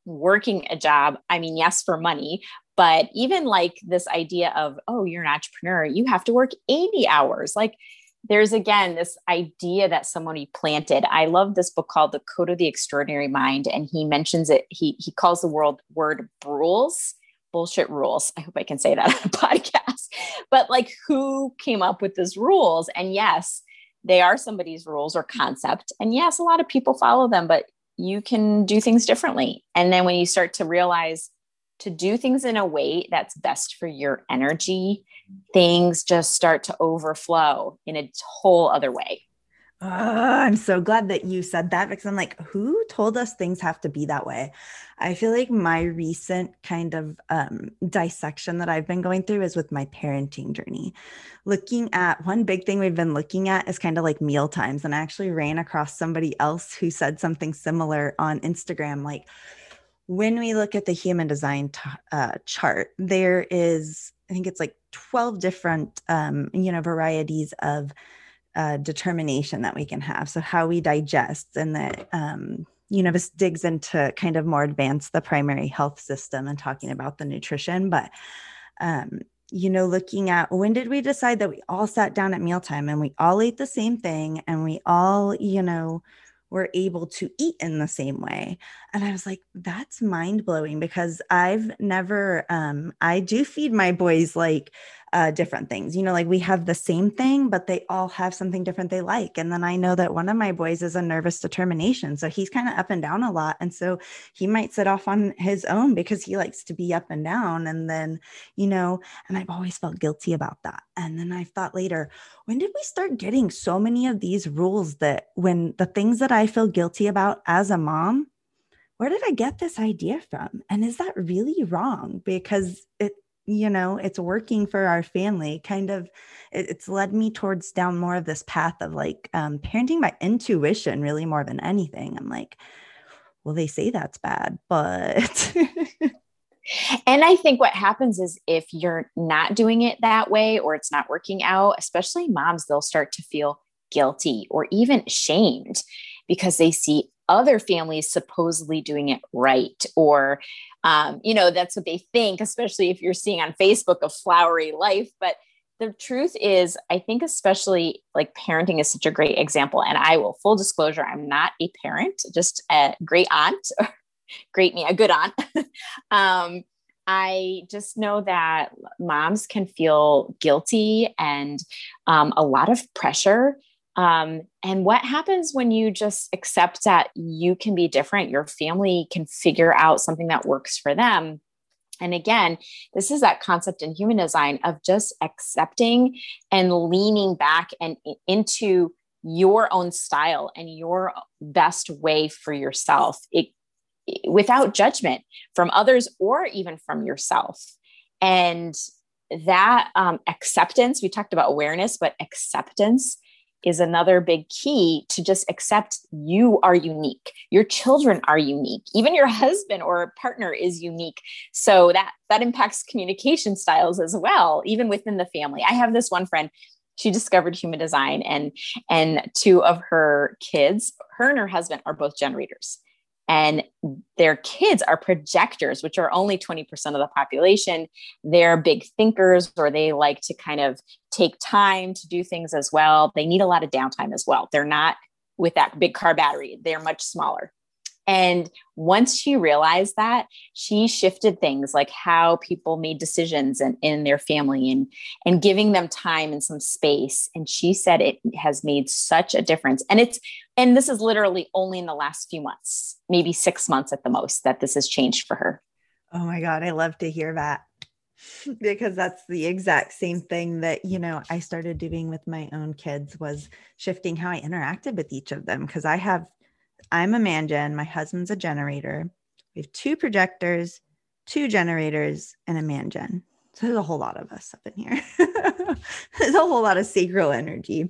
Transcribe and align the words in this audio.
working 0.06 0.66
a 0.72 0.76
job? 0.76 1.20
I 1.30 1.38
mean, 1.38 1.56
yes, 1.56 1.84
for 1.84 1.98
money, 1.98 2.42
but 2.76 3.10
even 3.14 3.46
like 3.46 3.76
this 3.86 4.08
idea 4.08 4.52
of, 4.56 4.80
oh, 4.88 5.06
you're 5.06 5.22
an 5.22 5.30
entrepreneur, 5.30 5.86
you 5.86 6.06
have 6.08 6.24
to 6.24 6.34
work 6.34 6.52
80 6.68 7.08
hours. 7.08 7.54
Like, 7.56 7.76
there's 8.28 8.54
again 8.54 8.96
this 8.96 9.18
idea 9.30 9.88
that 9.88 10.08
somebody 10.08 10.50
planted. 10.56 11.06
I 11.10 11.28
love 11.28 11.54
this 11.54 11.70
book 11.70 11.88
called 11.90 12.12
The 12.12 12.22
Code 12.36 12.50
of 12.50 12.58
the 12.58 12.68
Extraordinary 12.68 13.28
Mind, 13.28 13.68
and 13.68 13.88
he 13.90 14.04
mentions 14.04 14.50
it. 14.50 14.66
He 14.70 14.96
he 15.00 15.12
calls 15.12 15.40
the 15.42 15.48
world 15.48 15.80
word 15.94 16.28
rules 16.44 17.14
bullshit 17.52 17.90
rules. 17.90 18.32
I 18.38 18.42
hope 18.42 18.56
I 18.58 18.64
can 18.64 18.78
say 18.78 18.96
that 18.96 19.06
on 19.06 19.12
a 19.12 19.16
podcast. 19.30 20.08
But 20.52 20.70
like 20.70 20.94
who 21.08 21.54
came 21.60 21.82
up 21.82 22.02
with 22.02 22.16
these 22.16 22.38
rules? 22.38 22.90
And 22.96 23.14
yes, 23.14 23.62
they 24.04 24.22
are 24.22 24.38
somebody's 24.38 24.86
rules 24.86 25.16
or 25.16 25.24
concept. 25.24 25.92
And 26.00 26.14
yes, 26.14 26.40
a 26.40 26.44
lot 26.44 26.60
of 26.60 26.68
people 26.68 26.94
follow 26.94 27.28
them, 27.28 27.48
but 27.48 27.66
you 27.98 28.22
can 28.22 28.66
do 28.66 28.80
things 28.80 29.06
differently. 29.06 29.64
And 29.76 29.92
then 29.92 30.06
when 30.06 30.16
you 30.16 30.26
start 30.26 30.54
to 30.56 30.66
realize 30.66 31.30
to 31.80 31.90
do 31.90 32.18
things 32.18 32.46
in 32.46 32.58
a 32.58 32.66
way 32.66 33.08
that's 33.12 33.36
best 33.36 33.76
for 33.76 33.88
your 33.88 34.24
energy, 34.30 35.04
things 35.54 36.04
just 36.04 36.34
start 36.34 36.64
to 36.64 36.78
overflow 36.80 37.78
in 37.86 37.96
a 37.96 38.12
whole 38.26 38.70
other 38.70 38.92
way. 38.92 39.24
Uh, 39.82 40.42
I'm 40.46 40.58
so 40.58 40.82
glad 40.82 41.08
that 41.08 41.24
you 41.24 41.42
said 41.42 41.72
that 41.72 41.88
because 41.88 42.06
I'm 42.06 42.16
like, 42.16 42.38
who 42.42 42.84
told 42.90 43.16
us 43.16 43.36
things 43.36 43.62
have 43.62 43.80
to 43.82 43.90
be 43.90 44.06
that 44.08 44.28
way? 44.28 44.52
I 44.98 45.14
feel 45.14 45.32
like 45.32 45.50
my 45.50 45.84
recent 45.84 46.52
kind 46.64 46.94
of 46.94 47.18
um, 47.30 47.70
dissection 47.88 48.58
that 48.58 48.68
I've 48.68 48.86
been 48.86 49.02
going 49.02 49.24
through 49.24 49.42
is 49.44 49.56
with 49.56 49.72
my 49.72 49.86
parenting 49.86 50.52
journey. 50.52 50.94
Looking 51.46 51.88
at 51.94 52.26
one 52.26 52.44
big 52.44 52.66
thing 52.66 52.80
we've 52.80 52.94
been 52.94 53.14
looking 53.14 53.48
at 53.48 53.70
is 53.70 53.80
kind 53.80 53.98
of 53.98 54.04
like 54.04 54.20
meal 54.20 54.50
times. 54.50 54.84
And 54.84 54.94
I 54.94 54.98
actually 54.98 55.32
ran 55.32 55.58
across 55.58 55.98
somebody 55.98 56.38
else 56.42 56.74
who 56.74 56.92
said 56.92 57.22
something 57.22 57.54
similar 57.54 58.16
on 58.20 58.42
Instagram. 58.42 59.06
Like, 59.06 59.30
when 60.08 60.40
we 60.40 60.56
look 60.56 60.76
at 60.76 60.86
the 60.86 60.92
human 60.92 61.28
design 61.28 61.70
t- 61.70 61.82
uh, 62.12 62.34
chart, 62.46 62.90
there 62.98 63.46
is, 63.50 64.12
I 64.30 64.34
think 64.34 64.48
it's 64.48 64.60
like 64.60 64.76
12 64.92 65.40
different, 65.40 66.02
um, 66.10 66.50
you 66.52 66.72
know, 66.72 66.82
varieties 66.82 67.54
of 67.60 67.92
uh, 68.60 68.76
determination 68.76 69.62
that 69.62 69.74
we 69.74 69.86
can 69.86 70.02
have. 70.02 70.28
So 70.28 70.42
how 70.42 70.68
we 70.68 70.82
digest 70.82 71.56
and 71.56 71.78
that, 71.78 72.10
um, 72.12 72.68
you 72.90 73.02
know, 73.02 73.12
this 73.12 73.30
digs 73.30 73.64
into 73.64 74.12
kind 74.18 74.36
of 74.36 74.46
more 74.46 74.64
advanced 74.64 75.14
the 75.14 75.22
primary 75.22 75.70
health 75.70 75.98
system 76.02 76.46
and 76.46 76.60
talking 76.60 76.92
about 76.92 77.20
the 77.20 77.24
nutrition, 77.24 77.90
but 77.90 78.12
um, 78.82 79.22
you 79.50 79.70
know, 79.70 79.86
looking 79.86 80.30
at 80.30 80.52
when 80.52 80.74
did 80.74 80.90
we 80.90 81.00
decide 81.00 81.40
that 81.40 81.50
we 81.50 81.62
all 81.70 81.88
sat 81.88 82.14
down 82.14 82.34
at 82.34 82.42
mealtime 82.42 82.90
and 82.90 83.00
we 83.00 83.14
all 83.18 83.42
ate 83.42 83.56
the 83.56 83.66
same 83.66 83.98
thing 83.98 84.44
and 84.46 84.66
we 84.66 84.82
all, 84.86 85.34
you 85.36 85.62
know, 85.62 86.04
were 86.50 86.70
able 86.74 87.06
to 87.06 87.30
eat 87.40 87.56
in 87.60 87.80
the 87.80 87.88
same 87.88 88.20
way. 88.20 88.58
And 88.94 89.04
I 89.04 89.12
was 89.12 89.26
like, 89.26 89.42
that's 89.54 90.02
mind 90.02 90.46
blowing 90.46 90.80
because 90.80 91.22
I've 91.30 91.80
never, 91.80 92.46
um, 92.50 92.92
I 93.00 93.20
do 93.22 93.46
feed 93.46 93.72
my 93.72 93.92
boys 93.92 94.36
like 94.36 94.72
uh, 95.14 95.32
different 95.32 95.70
things. 95.70 95.96
You 95.96 96.04
know, 96.04 96.14
like 96.14 96.28
we 96.28 96.40
have 96.40 96.66
the 96.66 96.76
same 96.76 97.10
thing, 97.12 97.50
but 97.50 97.68
they 97.68 97.86
all 97.90 98.10
have 98.10 98.34
something 98.34 98.64
different 98.64 98.90
they 98.90 99.02
like. 99.02 99.38
And 99.38 99.52
then 99.52 99.64
I 99.64 99.76
know 99.76 99.96
that 99.96 100.14
one 100.14 100.30
of 100.30 100.38
my 100.38 100.52
boys 100.52 100.82
is 100.82 100.96
a 100.96 101.02
nervous 101.02 101.40
determination. 101.40 102.18
So 102.18 102.30
he's 102.30 102.50
kind 102.50 102.68
of 102.68 102.78
up 102.78 102.90
and 102.90 103.02
down 103.02 103.24
a 103.24 103.32
lot. 103.32 103.58
And 103.60 103.74
so 103.74 104.00
he 104.34 104.48
might 104.48 104.74
sit 104.74 104.88
off 104.88 105.08
on 105.08 105.34
his 105.38 105.66
own 105.66 105.96
because 105.96 106.24
he 106.24 106.38
likes 106.38 106.64
to 106.66 106.74
be 106.74 106.94
up 106.94 107.10
and 107.10 107.24
down. 107.24 107.68
And 107.68 107.90
then, 107.90 108.20
you 108.56 108.68
know, 108.68 109.02
and 109.28 109.38
I've 109.38 109.50
always 109.50 109.78
felt 109.78 110.00
guilty 110.00 110.34
about 110.34 110.58
that. 110.64 110.84
And 110.96 111.18
then 111.18 111.32
I 111.32 111.44
thought 111.44 111.76
later, 111.76 112.10
when 112.46 112.60
did 112.60 112.72
we 112.76 112.84
start 112.84 113.18
getting 113.18 113.50
so 113.50 113.80
many 113.80 114.08
of 114.08 114.20
these 114.20 114.48
rules 114.48 114.96
that 114.96 115.28
when 115.36 115.74
the 115.78 115.86
things 115.86 116.20
that 116.20 116.32
I 116.32 116.48
feel 116.48 116.68
guilty 116.68 117.08
about 117.08 117.42
as 117.46 117.72
a 117.72 117.78
mom, 117.78 118.28
where 118.98 119.10
did 119.10 119.22
I 119.26 119.32
get 119.32 119.60
this 119.60 119.80
idea 119.80 120.20
from? 120.30 120.62
And 120.70 120.84
is 120.84 120.98
that 120.98 121.16
really 121.16 121.64
wrong? 121.64 122.22
Because 122.26 122.86
it 123.00 123.14
you 123.52 123.70
know 123.70 123.98
it's 123.98 124.20
working 124.20 124.68
for 124.68 124.86
our 124.86 125.04
family 125.04 125.62
kind 125.64 125.90
of 125.90 126.10
it, 126.52 126.70
it's 126.70 126.88
led 126.88 127.14
me 127.14 127.32
towards 127.32 127.72
down 127.72 127.98
more 127.98 128.16
of 128.16 128.26
this 128.26 128.44
path 128.48 128.76
of 128.82 128.94
like 128.94 129.30
um, 129.34 129.60
parenting 129.60 130.02
by 130.02 130.14
intuition 130.22 131.02
really 131.02 131.26
more 131.26 131.44
than 131.44 131.60
anything. 131.60 132.18
I'm 132.18 132.30
like 132.30 132.58
well 133.44 133.56
they 133.56 133.68
say 133.68 133.90
that's 133.90 134.18
bad 134.18 134.60
but 134.68 135.56
and 137.08 137.24
i 137.24 137.36
think 137.36 137.60
what 137.60 137.74
happens 137.74 138.20
is 138.20 138.40
if 138.48 138.66
you're 138.72 139.10
not 139.16 139.56
doing 139.56 139.82
it 139.82 139.98
that 140.02 140.30
way 140.30 140.60
or 140.60 140.76
it's 140.76 140.92
not 140.92 141.10
working 141.10 141.42
out 141.42 141.76
especially 141.78 142.28
moms 142.28 142.66
they'll 142.66 142.82
start 142.82 143.12
to 143.12 143.24
feel 143.24 143.60
guilty 143.92 144.46
or 144.52 144.68
even 144.72 145.04
shamed 145.08 145.84
because 146.28 146.58
they 146.58 146.70
see 146.70 147.10
other 147.30 147.60
families 147.60 148.12
supposedly 148.12 148.82
doing 148.82 149.10
it 149.10 149.22
right 149.32 149.86
or 149.96 150.42
um, 150.84 151.22
you 151.24 151.34
know 151.34 151.52
that's 151.52 151.76
what 151.76 151.86
they 151.86 152.06
think 152.12 152.42
especially 152.42 152.90
if 152.90 153.02
you're 153.02 153.14
seeing 153.14 153.40
on 153.40 153.56
facebook 153.60 153.98
a 154.02 154.10
flowery 154.10 154.72
life. 154.72 155.10
But 155.20 155.36
the 155.80 155.94
truth 155.94 156.36
is 156.42 156.78
i 156.90 157.00
think 157.00 157.24
especially 157.24 158.04
like 158.14 158.36
parenting 158.36 158.82
is 158.82 158.92
such 158.92 159.06
a 159.06 159.12
great 159.12 159.38
example. 159.38 159.82
And 159.82 159.98
i 159.98 160.18
will 160.18 160.38
full 160.44 160.58
disclosure 160.58 161.06
i'm 161.06 161.30
not 161.30 161.54
a 161.62 161.72
parent 161.82 162.22
just 162.34 162.62
a 162.70 162.96
great 163.06 163.28
aunt 163.32 163.72
great 164.54 164.74
me 164.74 164.86
a 164.88 164.94
good 164.94 165.12
aunt. 165.12 165.34
Um, 166.12 166.64
I 167.08 167.62
just 167.72 167.98
know 167.98 168.22
that 168.22 168.70
moms 169.00 169.48
can 169.48 169.66
feel 169.66 170.36
guilty 170.40 171.14
and 171.18 171.60
um, 172.06 172.34
a 172.38 172.46
lot 172.46 172.70
of 172.70 172.82
pressure 172.94 173.58
um, 174.00 174.44
and 174.64 174.86
what 174.86 175.04
happens 175.04 175.52
when 175.54 175.72
you 175.72 175.92
just 175.92 176.30
accept 176.32 176.86
that 176.86 177.10
you 177.16 177.54
can 177.54 177.76
be 177.76 177.90
different? 177.90 178.30
Your 178.30 178.48
family 178.48 179.08
can 179.12 179.26
figure 179.26 179.76
out 179.76 180.00
something 180.00 180.28
that 180.28 180.46
works 180.46 180.78
for 180.78 180.96
them. 180.96 181.42
And 182.00 182.14
again, 182.14 182.58
this 182.94 183.12
is 183.12 183.20
that 183.20 183.42
concept 183.42 183.82
in 183.82 183.94
human 183.94 184.16
design 184.16 184.60
of 184.64 184.82
just 184.86 185.14
accepting 185.22 186.18
and 186.50 186.74
leaning 186.74 187.36
back 187.36 187.72
and 187.82 187.98
into 188.26 188.94
your 189.22 189.68
own 189.74 189.92
style 189.92 190.50
and 190.56 190.74
your 190.74 191.12
best 191.42 191.90
way 191.90 192.30
for 192.30 192.54
yourself 192.54 193.18
it, 193.34 193.48
without 194.26 194.74
judgment 194.74 195.24
from 195.54 195.70
others 195.72 196.08
or 196.20 196.46
even 196.46 196.78
from 196.78 197.06
yourself. 197.06 197.62
And 198.22 198.76
that 199.46 199.90
um, 199.94 200.20
acceptance, 200.26 201.04
we 201.04 201.10
talked 201.10 201.34
about 201.34 201.52
awareness, 201.52 201.98
but 201.98 202.16
acceptance 202.22 203.18
is 203.64 203.80
another 203.80 204.22
big 204.22 204.48
key 204.50 205.06
to 205.10 205.24
just 205.24 205.50
accept 205.50 206.00
you 206.12 206.60
are 206.62 206.76
unique. 206.76 207.32
Your 207.50 207.64
children 207.64 208.22
are 208.28 208.38
unique. 208.38 208.84
Even 208.94 209.16
your 209.16 209.28
husband 209.28 209.84
or 209.84 210.14
partner 210.20 210.52
is 210.52 210.82
unique. 210.82 211.22
So 211.52 211.92
that 211.94 212.12
that 212.30 212.42
impacts 212.42 212.84
communication 212.84 213.56
styles 213.56 214.00
as 214.00 214.16
well 214.16 214.62
even 214.66 214.90
within 214.90 215.18
the 215.18 215.28
family. 215.34 215.64
I 215.68 215.74
have 215.74 215.94
this 215.94 216.10
one 216.10 216.26
friend. 216.26 216.50
She 216.98 217.12
discovered 217.12 217.56
human 217.56 217.80
design 217.80 218.22
and 218.24 218.52
and 218.90 219.30
two 219.36 219.64
of 219.64 219.82
her 219.90 220.38
kids 220.42 220.94
her 221.18 221.30
and 221.30 221.40
her 221.40 221.48
husband 221.48 221.82
are 221.86 221.94
both 221.94 222.18
generators 222.18 222.80
and 223.30 223.64
their 224.18 224.38
kids 224.38 224.82
are 224.82 224.98
projectors, 224.98 225.84
which 225.84 226.00
are 226.00 226.12
only 226.12 226.38
20% 226.38 226.66
of 226.88 226.94
the 226.94 227.08
population. 227.16 227.88
They're 228.24 228.58
big 228.58 228.86
thinkers, 228.98 229.54
or 229.56 229.70
they 229.70 229.94
like 229.94 230.20
to 230.22 230.34
kind 230.34 230.60
of 230.60 230.80
take 231.12 231.36
time 231.40 231.94
to 231.94 232.08
do 232.08 232.24
things 232.24 232.56
as 232.56 232.72
well. 232.74 233.12
They 233.16 233.28
need 233.28 233.42
a 233.42 233.46
lot 233.46 233.64
of 233.64 233.70
downtime 233.70 234.14
as 234.14 234.26
well. 234.26 234.50
They're 234.52 234.66
not 234.66 234.98
with 235.38 235.54
that 235.56 235.80
big 235.80 235.94
car 235.94 236.14
battery, 236.16 236.58
they're 236.62 236.82
much 236.82 237.02
smaller. 237.02 237.54
And 238.08 238.50
once 238.76 239.16
she 239.16 239.36
realized 239.36 239.94
that, 239.96 240.26
she 240.54 240.88
shifted 240.88 241.40
things 241.40 241.76
like 241.76 241.92
how 241.92 242.38
people 242.38 242.78
made 242.78 242.98
decisions 242.98 243.62
in, 243.62 243.78
in 243.84 244.04
their 244.04 244.18
family 244.18 244.72
and, 244.72 244.92
and 245.28 245.44
giving 245.44 245.74
them 245.74 245.88
time 245.88 246.34
and 246.34 246.44
some 246.44 246.60
space. 246.60 247.30
And 247.36 247.48
she 247.48 247.76
said 247.76 248.02
it 248.02 248.18
has 248.36 248.64
made 248.64 248.90
such 248.90 249.36
a 249.36 249.44
difference. 249.44 249.84
And 249.92 250.00
it's, 250.00 250.20
and 250.60 250.76
this 250.76 250.90
is 250.90 251.02
literally 251.02 251.50
only 251.54 251.80
in 251.80 251.86
the 251.86 251.96
last 251.96 252.30
few 252.30 252.42
months, 252.42 252.98
maybe 253.10 253.34
six 253.34 253.70
months 253.70 253.94
at 253.94 254.04
the 254.04 254.10
most, 254.10 254.44
that 254.44 254.60
this 254.60 254.76
has 254.76 254.88
changed 254.88 255.28
for 255.28 255.36
her. 255.36 255.62
Oh 256.14 256.26
my 256.26 256.42
God, 256.42 256.64
I 256.64 256.72
love 256.72 256.98
to 257.00 257.10
hear 257.10 257.34
that 257.36 257.62
because 258.60 258.96
that's 258.96 259.24
the 259.30 259.46
exact 259.46 259.94
same 259.94 260.22
thing 260.22 260.60
that 260.60 260.84
you 260.84 261.00
know 261.00 261.22
i 261.30 261.40
started 261.40 261.78
doing 261.78 262.10
with 262.10 262.28
my 262.28 262.50
own 262.52 262.74
kids 262.74 263.18
was 263.18 263.50
shifting 263.78 264.18
how 264.18 264.30
i 264.30 264.42
interacted 264.42 264.96
with 264.96 265.14
each 265.14 265.32
of 265.32 265.46
them 265.46 265.66
because 265.66 265.86
i 265.86 265.96
have 265.96 266.28
I'm 266.92 267.14
a 267.14 267.20
man 267.20 267.48
gen, 267.48 267.76
my 267.76 267.84
husband's 267.84 268.32
a 268.32 268.36
generator. 268.36 269.10
We 269.56 269.62
have 269.62 269.72
two 269.72 269.96
projectors, 269.96 270.82
two 271.26 271.48
generators, 271.48 272.36
and 272.48 272.58
a 272.58 272.62
man 272.62 272.90
gen. 272.90 273.24
So 273.54 273.68
there's 273.68 273.78
a 273.78 273.84
whole 273.84 274.00
lot 274.00 274.18
of 274.18 274.32
us 274.32 274.54
up 274.54 274.62
in 274.66 274.84
here. 274.84 275.02
there's 276.20 276.36
a 276.36 276.40
whole 276.40 276.62
lot 276.62 276.78
of 276.78 276.86
sacral 276.86 277.32
energy. 277.32 277.90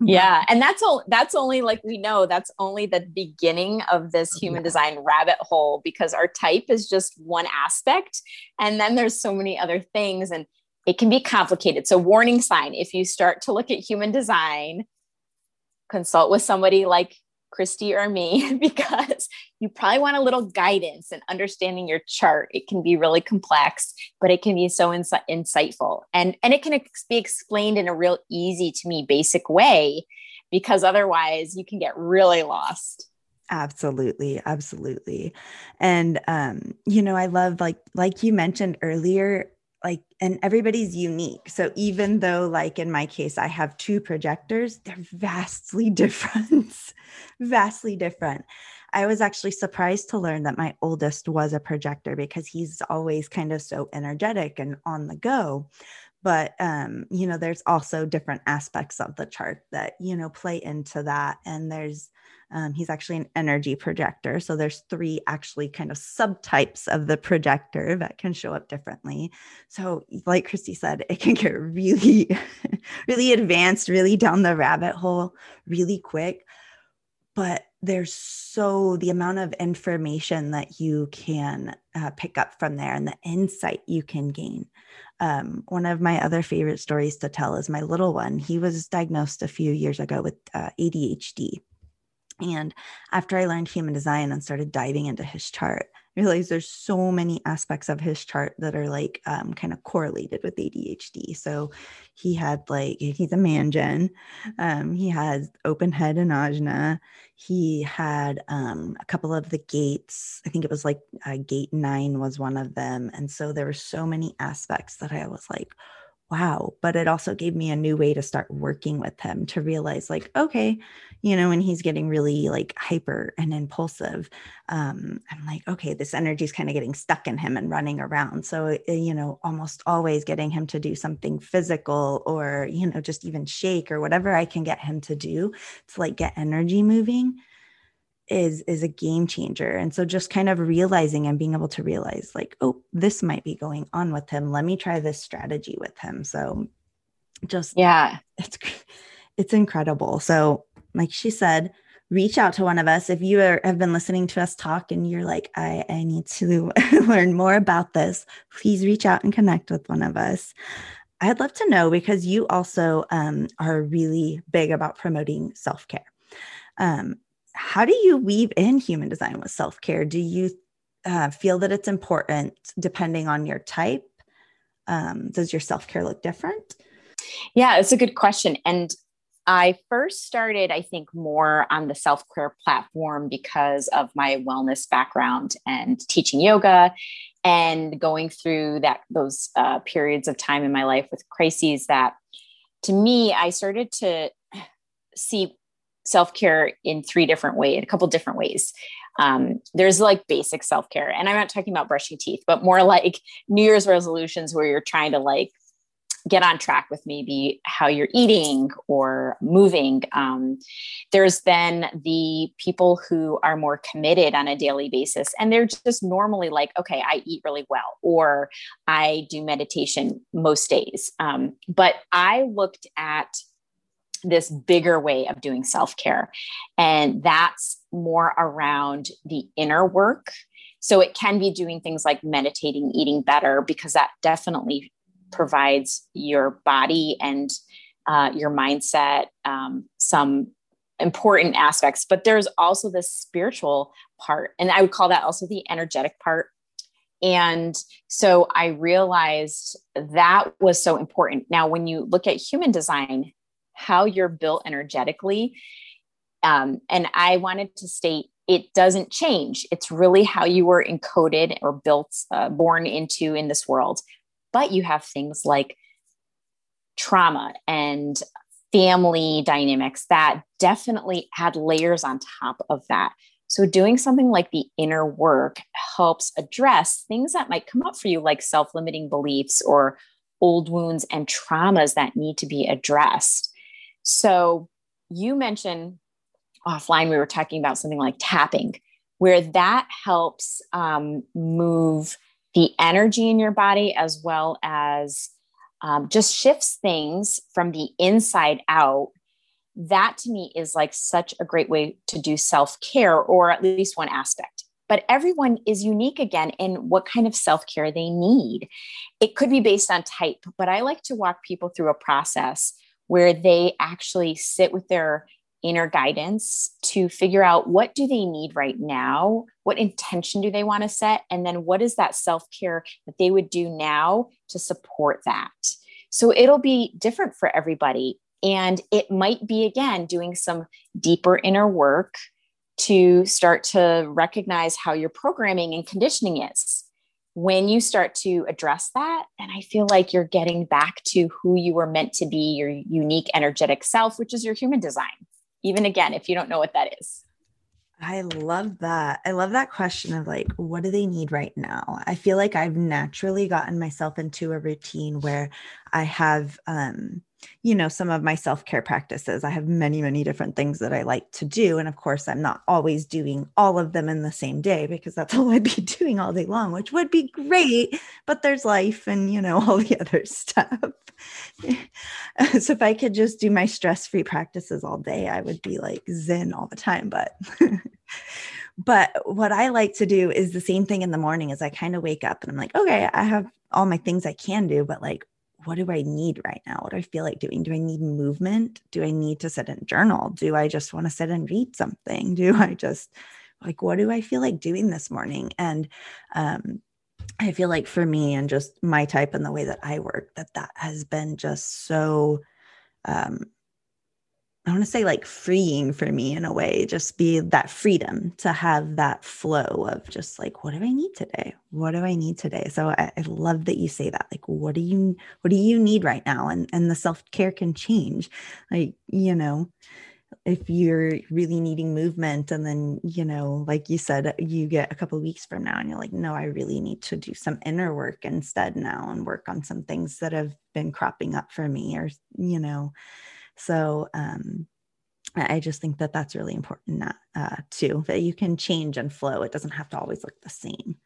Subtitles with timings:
[0.00, 4.30] Yeah, and that's all that's only like we know that's only the beginning of this
[4.34, 4.64] oh, human yeah.
[4.64, 8.22] design rabbit hole because our type is just one aspect
[8.60, 10.46] and then there's so many other things and
[10.86, 11.88] it can be complicated.
[11.88, 14.84] So warning sign if you start to look at human design
[15.88, 17.16] consult with somebody like
[17.56, 19.28] Kristy or me because
[19.60, 22.48] you probably want a little guidance and understanding your chart.
[22.52, 26.62] It can be really complex, but it can be so ins- insightful and and it
[26.62, 30.06] can ex- be explained in a real easy to me basic way
[30.50, 33.08] because otherwise you can get really lost.
[33.50, 35.32] Absolutely, absolutely.
[35.80, 39.50] And um, you know, I love like like you mentioned earlier,
[39.84, 41.48] like and everybody's unique.
[41.48, 46.74] So even though like in my case I have two projectors, they're vastly different.
[47.40, 48.44] vastly different.
[48.92, 53.28] I was actually surprised to learn that my oldest was a projector because he's always
[53.28, 55.68] kind of so energetic and on the go
[56.22, 60.60] but um, you know there's also different aspects of the chart that you know play
[60.62, 62.10] into that and there's
[62.50, 67.16] um, he's actually an energy projector so there's three actually kind of subtypes of the
[67.16, 69.30] projector that can show up differently.
[69.68, 72.28] So like Kristi said it can get really
[73.08, 75.34] really advanced really down the rabbit hole
[75.66, 76.44] really quick
[77.38, 82.92] but there's so the amount of information that you can uh, pick up from there
[82.92, 84.66] and the insight you can gain
[85.20, 88.38] um, one of my other favorite stories to tell is my little one.
[88.38, 91.60] He was diagnosed a few years ago with uh, adhd
[92.40, 92.74] and
[93.12, 95.86] after i learned human design and started diving into his chart
[96.18, 100.40] realize there's so many aspects of his chart that are like um, kind of correlated
[100.42, 101.36] with ADHD.
[101.36, 101.70] So
[102.14, 104.10] he had like he's a man gen.
[104.58, 106.98] Um, he has open head and ajna.
[107.36, 110.42] He had um, a couple of the gates.
[110.44, 113.10] I think it was like uh, gate nine was one of them.
[113.14, 115.72] And so there were so many aspects that I was like,
[116.30, 116.74] wow.
[116.82, 120.10] But it also gave me a new way to start working with him to realize,
[120.10, 120.78] like, okay,
[121.22, 124.28] you know, when he's getting really like hyper and impulsive,
[124.68, 127.98] um, I'm like, okay, this energy is kind of getting stuck in him and running
[128.00, 128.44] around.
[128.44, 133.00] So, uh, you know, almost always getting him to do something physical or, you know,
[133.00, 135.52] just even shake or whatever I can get him to do
[135.94, 137.38] to like get energy moving
[138.30, 139.70] is is a game changer.
[139.70, 143.44] And so just kind of realizing and being able to realize like oh this might
[143.44, 144.50] be going on with him.
[144.50, 146.24] Let me try this strategy with him.
[146.24, 146.68] So
[147.46, 148.18] just yeah.
[148.38, 148.58] it's
[149.36, 150.20] it's incredible.
[150.20, 150.64] So
[150.94, 151.72] like she said
[152.10, 153.10] reach out to one of us.
[153.10, 156.26] If you are, have been listening to us talk and you're like i i need
[156.26, 156.72] to
[157.06, 160.54] learn more about this please reach out and connect with one of us.
[161.20, 166.04] I'd love to know because you also um, are really big about promoting self-care.
[166.78, 167.16] Um,
[167.58, 170.04] how do you weave in human design with self care?
[170.04, 170.50] Do you
[171.04, 174.04] uh, feel that it's important depending on your type?
[174.86, 176.76] Um, does your self care look different?
[177.56, 178.58] Yeah, it's a good question.
[178.64, 178.90] And
[179.44, 184.88] I first started, I think, more on the self care platform because of my wellness
[184.88, 186.94] background and teaching yoga
[187.42, 192.14] and going through that those uh, periods of time in my life with crises that
[192.82, 194.28] to me i started to
[195.16, 195.56] see
[196.08, 198.72] self care in three different ways, a couple different ways.
[199.18, 202.82] Um, there's like basic self care, and I'm not talking about brushing teeth, but more
[202.82, 205.50] like New Year's resolutions where you're trying to like
[206.28, 210.02] get on track with maybe how you're eating or moving.
[210.12, 210.58] Um,
[211.12, 216.02] there's then the people who are more committed on a daily basis, and they're just
[216.02, 218.50] normally like, okay, I eat really well, or
[218.86, 221.12] I do meditation most days.
[221.18, 223.28] Um, but I looked at
[224.24, 226.30] this bigger way of doing self care.
[226.76, 230.32] And that's more around the inner work.
[230.80, 234.92] So it can be doing things like meditating, eating better, because that definitely
[235.32, 237.50] provides your body and
[238.06, 240.48] uh, your mindset um, some
[241.00, 242.06] important aspects.
[242.08, 244.52] But there's also this spiritual part.
[244.58, 246.46] And I would call that also the energetic part.
[247.22, 247.74] And
[248.06, 251.46] so I realized that was so important.
[251.50, 253.32] Now, when you look at human design,
[253.78, 255.54] how you're built energetically.
[256.42, 259.66] Um, and I wanted to state it doesn't change.
[259.70, 264.00] It's really how you were encoded or built, uh, born into in this world.
[264.54, 265.76] But you have things like
[266.96, 268.20] trauma and
[268.72, 273.12] family dynamics that definitely add layers on top of that.
[273.48, 275.58] So, doing something like the inner work
[275.96, 279.98] helps address things that might come up for you, like self limiting beliefs or
[280.40, 283.52] old wounds and traumas that need to be addressed.
[284.08, 284.70] So
[285.10, 285.98] you mentioned
[286.66, 288.80] offline, we were talking about something like tapping,
[289.18, 292.16] where that helps um, move
[292.54, 295.28] the energy in your body as well as
[295.82, 299.08] um, just shifts things from the inside out.
[299.76, 303.62] That to me is like such a great way to do self care, or at
[303.62, 304.64] least one aspect.
[304.88, 308.70] But everyone is unique again in what kind of self care they need.
[309.20, 312.72] It could be based on type, but I like to walk people through a process
[313.08, 315.26] where they actually sit with their
[315.64, 320.62] inner guidance to figure out what do they need right now what intention do they
[320.62, 324.56] want to set and then what is that self-care that they would do now to
[324.56, 325.50] support that
[326.10, 330.66] so it'll be different for everybody and it might be again doing some
[331.00, 332.14] deeper inner work
[332.78, 336.77] to start to recognize how your programming and conditioning is.
[337.40, 341.54] When you start to address that, and I feel like you're getting back to who
[341.54, 345.06] you were meant to be, your unique energetic self, which is your human design.
[345.62, 347.22] Even again, if you don't know what that is.
[348.00, 349.20] I love that.
[349.24, 352.00] I love that question of like, what do they need right now?
[352.04, 355.50] I feel like I've naturally gotten myself into a routine where
[355.92, 357.22] I have, um,
[357.62, 359.44] you know, some of my self care practices.
[359.44, 361.78] I have many, many different things that I like to do.
[361.78, 365.14] And of course, I'm not always doing all of them in the same day because
[365.14, 367.98] that's all I'd be doing all day long, which would be great.
[368.26, 370.78] But there's life and, you know, all the other stuff.
[372.60, 375.78] so if I could just do my stress free practices all day, I would be
[375.78, 377.08] like zen all the time.
[377.08, 377.32] But
[378.78, 381.70] but what I like to do is the same thing in the morning is I
[381.70, 384.68] kind of wake up and I'm like, okay, I have all my things I can
[384.68, 385.26] do, but like,
[385.64, 386.78] what do I need right now?
[386.80, 387.62] What do I feel like doing?
[387.62, 388.80] Do I need movement?
[388.90, 390.30] Do I need to sit and journal?
[390.30, 392.34] Do I just want to sit and read something?
[392.38, 393.12] Do I just
[393.60, 395.50] like, what do I feel like doing this morning?
[395.58, 395.88] And
[396.34, 396.80] um,
[397.40, 400.34] I feel like for me and just my type and the way that I work,
[400.36, 402.38] that that has been just so,
[403.04, 403.40] um,
[404.68, 408.32] I want to say like freeing for me in a way, just be that freedom
[408.38, 411.54] to have that flow of just like, what do I need today?
[411.70, 412.68] What do I need today?
[412.70, 414.26] So I, I love that you say that.
[414.30, 416.48] Like, what do you, what do you need right now?
[416.48, 418.30] And and the self care can change.
[418.70, 419.70] Like, you know,
[420.44, 424.94] if you're really needing movement and then you know like you said you get a
[424.94, 427.94] couple weeks from now and you're like no i really need to do some inner
[427.94, 431.96] work instead now and work on some things that have been cropping up for me
[431.96, 432.92] or you know
[433.58, 434.66] so um
[435.36, 437.02] i just think that that's really important
[437.36, 440.48] uh, too that you can change and flow it doesn't have to always look the
[440.48, 440.96] same